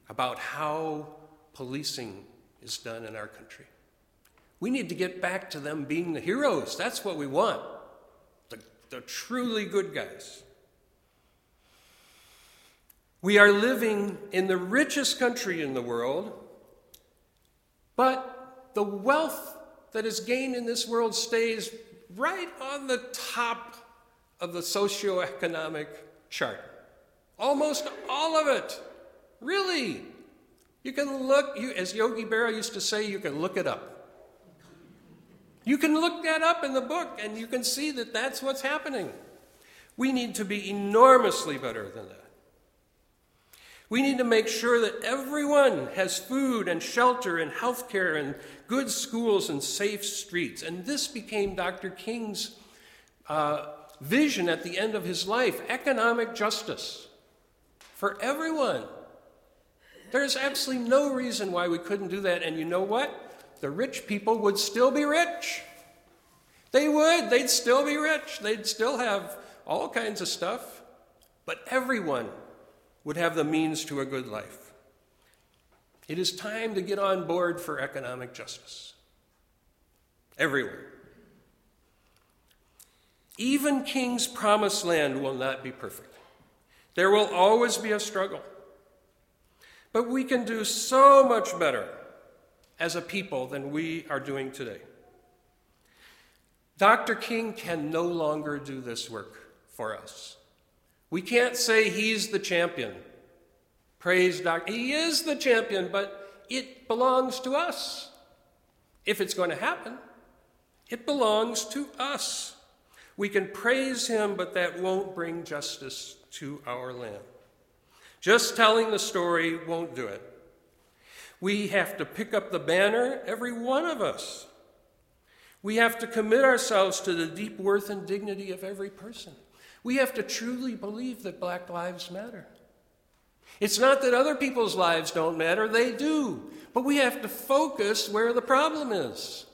about 0.09 0.38
how 0.38 1.07
policing 1.55 2.25
is 2.62 2.77
done 2.79 3.05
in 3.05 3.17
our 3.17 3.27
country. 3.27 3.67
We 4.61 4.71
need 4.71 4.88
to 4.88 4.95
get 4.95 5.21
back 5.23 5.51
to 5.51 5.61
them 5.61 5.85
being 5.85 6.12
the 6.12 6.21
heroes. 6.21 6.77
That's 6.77 7.05
what 7.05 7.17
we 7.17 7.27
want. 7.27 7.62
The, 8.51 8.59
the 8.90 9.01
truly 9.01 9.64
good 9.64 9.95
guys. 9.95 10.43
We 13.23 13.38
are 13.38 13.51
living 13.51 14.19
in 14.33 14.49
the 14.49 14.57
richest 14.57 15.19
country 15.19 15.62
in 15.62 15.73
the 15.73 15.83
world, 15.83 16.33
but 17.97 18.71
the 18.75 18.83
wealth 18.83 19.57
that 19.93 20.05
is 20.05 20.21
gained 20.21 20.55
in 20.55 20.67
this 20.67 20.87
world 20.87 21.14
stays 21.14 21.71
right 22.17 22.49
on 22.61 22.87
the 22.87 23.03
top 23.12 23.77
of 24.40 24.53
the 24.53 24.61
socioeconomic 24.61 25.87
chart. 26.29 26.61
Almost 27.38 27.88
all 28.09 28.37
of 28.37 28.57
it. 28.57 28.81
Really. 29.40 30.03
You 30.85 30.92
can 30.92 31.27
look, 31.27 31.59
you, 31.59 31.73
as 31.73 31.94
Yogi 31.94 32.25
Berra 32.25 32.53
used 32.53 32.75
to 32.75 32.81
say, 32.81 33.09
you 33.09 33.18
can 33.18 33.40
look 33.40 33.57
it 33.57 33.66
up. 33.66 33.90
You 35.64 35.79
can 35.79 35.94
look 35.94 36.23
that 36.25 36.42
up 36.42 36.62
in 36.62 36.75
the 36.75 36.83
book 36.83 37.18
and 37.23 37.38
you 37.38 37.47
can 37.47 37.64
see 37.64 37.90
that 37.92 38.12
that's 38.12 38.42
what's 38.42 38.61
happening. 38.61 39.11
We 39.97 40.12
need 40.12 40.35
to 40.37 40.44
be 40.44 40.68
enormously 40.68 41.57
better 41.57 41.88
than 41.88 42.09
that. 42.09 42.20
We 43.88 44.03
need 44.03 44.18
to 44.18 44.25
make 44.25 44.47
sure 44.47 44.81
that 44.81 45.03
everyone 45.05 45.88
has 45.94 46.18
food 46.18 46.68
and 46.68 46.83
shelter 46.83 47.38
and 47.38 47.51
health 47.51 47.88
care 47.88 48.16
and 48.16 48.35
good 48.66 48.90
schools 48.90 49.49
and 49.49 49.62
safe 49.62 50.05
streets. 50.05 50.62
And 50.62 50.85
this 50.85 51.09
became 51.09 51.55
Dr. 51.55 51.90
King's 51.90 52.59
uh, 53.29 53.66
vision 54.03 54.51
at 54.51 54.64
the 54.64 54.79
end 54.79 54.94
of 54.94 55.05
his 55.05 55.27
life 55.27 55.62
economic 55.70 56.35
justice 56.35 57.09
for 57.94 58.20
everyone. 58.20 58.85
There's 60.14 60.37
absolutely 60.37 60.88
no 60.88 61.12
reason 61.12 61.50
why 61.50 61.66
we 61.66 61.77
couldn't 61.77 62.07
do 62.07 62.20
that. 62.20 62.44
And 62.44 62.57
you 62.57 62.64
know 62.64 62.83
what? 62.83 63.35
The 63.61 63.68
rich 63.68 64.07
people 64.07 64.38
would 64.38 64.57
still 64.57 64.92
be 64.92 65.03
rich. 65.03 65.61
They 66.70 66.88
would. 66.88 67.31
They'd 67.31 67.50
still 67.50 67.85
be 67.85 67.96
rich. 67.96 68.38
They'd 68.38 68.64
still 68.64 68.98
have 68.98 69.37
all 69.66 69.88
kinds 69.88 70.20
of 70.20 70.29
stuff. 70.29 70.83
But 71.46 71.64
everyone 71.68 72.29
would 73.03 73.16
have 73.16 73.35
the 73.35 73.42
means 73.42 73.85
to 73.87 73.98
a 73.98 74.05
good 74.05 74.29
life. 74.29 74.72
It 76.07 76.16
is 76.16 76.31
time 76.31 76.77
to 76.77 76.81
get 76.81 77.00
on 77.00 77.27
board 77.27 77.61
for 77.61 77.81
economic 77.81 78.33
justice. 78.33 78.92
Everywhere. 80.38 80.92
Even 83.37 83.83
King's 83.83 84.29
promised 84.29 84.85
land 84.85 85.24
will 85.24 85.35
not 85.35 85.64
be 85.64 85.72
perfect. 85.72 86.14
There 86.94 87.11
will 87.11 87.35
always 87.35 87.79
be 87.79 87.90
a 87.90 87.98
struggle. 87.98 88.42
But 89.95 90.09
we 90.09 90.25
can 90.25 90.45
do 90.45 90.65
so 90.65 91.23
much 91.23 91.57
better 91.57 91.89
as 92.81 92.97
a 92.97 93.01
people 93.01 93.47
than 93.47 93.71
we 93.71 94.05
are 94.11 94.19
doing 94.19 94.51
today. 94.51 94.81
Dr. 96.77 97.15
King 97.15 97.53
can 97.53 97.93
no 97.93 98.03
longer 98.03 98.59
do 98.59 98.81
this 98.81 99.09
work 99.09 99.37
for 99.69 99.97
us. 99.97 100.37
We 101.11 101.23
can't 101.23 101.57
say 101.57 101.91
he's 101.91 102.31
the 102.31 102.41
champion. 102.41 102.97
Praise 104.01 104.41
Dr. 104.41 104.73
He 104.73 104.93
is 104.93 105.23
the 105.23 105.37
champion, 105.37 105.91
but 105.93 106.43
it 106.51 106.89
belongs 106.89 107.39
to 107.41 107.55
us. 107.55 108.11
If 109.07 109.21
it's 109.21 109.33
going 109.33 109.51
to 109.51 109.57
happen, 109.57 109.99
it 110.91 111.07
belongs 111.07 111.67
to 111.67 111.87
us. 112.01 112.57
We 113.17 113.29
can 113.29 113.47
praise 113.47 114.09
him, 114.09 114.35
but 114.35 114.55
that 114.55 114.83
won't 114.83 115.15
bring 115.15 115.45
justice 115.45 116.17
to 116.33 116.61
our 116.67 116.93
land. 116.93 117.23
Just 118.25 118.57
telling 118.57 118.91
the 118.91 118.99
story 118.99 119.63
won't 119.67 119.95
do 119.95 120.07
it. 120.07 120.23
We 121.43 121.67
have 121.67 121.99
to 121.99 122.07
pick 122.07 122.33
up 122.33 122.51
the 122.51 122.59
banner, 122.59 123.21
every 123.27 123.53
one 123.53 123.85
of 123.85 124.01
us. 124.01 124.47
We 125.63 125.77
have 125.77 125.99
to 125.99 126.07
commit 126.07 126.43
ourselves 126.43 127.03
to 127.03 127.13
the 127.13 127.27
deep 127.27 127.61
worth 127.61 127.91
and 127.91 128.07
dignity 128.07 128.51
of 128.51 128.65
every 128.65 128.89
person. 128.89 129.35
We 129.83 129.97
have 129.97 130.15
to 130.15 130.23
truly 130.23 130.75
believe 130.75 131.23
that 131.25 131.39
Black 131.39 131.69
lives 131.69 132.11
matter. 132.11 132.47
It's 133.61 133.79
not 133.79 134.01
that 134.01 134.15
other 134.15 134.37
people's 134.37 134.75
lives 134.75 135.11
don't 135.11 135.37
matter, 135.37 135.69
they 135.69 135.93
do. 135.93 136.51
But 136.73 136.87
we 136.87 136.97
have 136.97 137.21
to 137.21 137.29
focus 137.29 138.09
where 138.09 138.33
the 138.33 138.41
problem 138.41 138.91
is. 138.91 139.45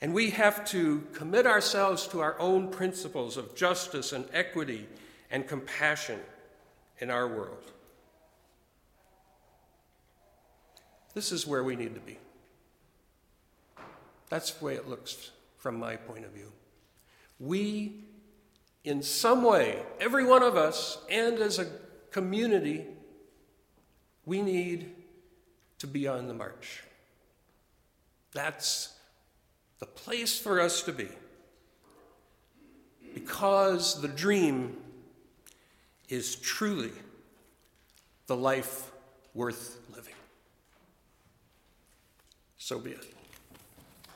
And 0.00 0.14
we 0.14 0.30
have 0.30 0.64
to 0.66 1.02
commit 1.12 1.44
ourselves 1.44 2.06
to 2.06 2.20
our 2.20 2.38
own 2.38 2.68
principles 2.68 3.36
of 3.36 3.56
justice 3.56 4.12
and 4.12 4.26
equity 4.32 4.86
and 5.28 5.48
compassion 5.48 6.20
in 6.98 7.10
our 7.10 7.26
world. 7.26 7.72
This 11.14 11.32
is 11.32 11.46
where 11.46 11.62
we 11.62 11.76
need 11.76 11.94
to 11.94 12.00
be. 12.00 12.18
That's 14.28 14.52
the 14.52 14.64
way 14.64 14.74
it 14.74 14.88
looks 14.88 15.30
from 15.58 15.78
my 15.78 15.96
point 15.96 16.24
of 16.24 16.32
view. 16.32 16.50
We, 17.38 18.04
in 18.84 19.02
some 19.02 19.42
way, 19.44 19.82
every 20.00 20.24
one 20.24 20.42
of 20.42 20.56
us, 20.56 20.98
and 21.10 21.38
as 21.38 21.58
a 21.58 21.66
community, 22.10 22.86
we 24.24 24.40
need 24.40 24.94
to 25.78 25.86
be 25.86 26.08
on 26.08 26.28
the 26.28 26.34
march. 26.34 26.82
That's 28.32 28.94
the 29.80 29.86
place 29.86 30.38
for 30.38 30.60
us 30.60 30.82
to 30.84 30.92
be. 30.92 31.08
Because 33.12 34.00
the 34.00 34.08
dream 34.08 34.76
is 36.12 36.36
truly 36.36 36.92
the 38.26 38.36
life 38.36 38.92
worth 39.32 39.78
living. 39.94 40.12
So 42.58 42.78
be 42.78 42.90
it. 42.90 43.11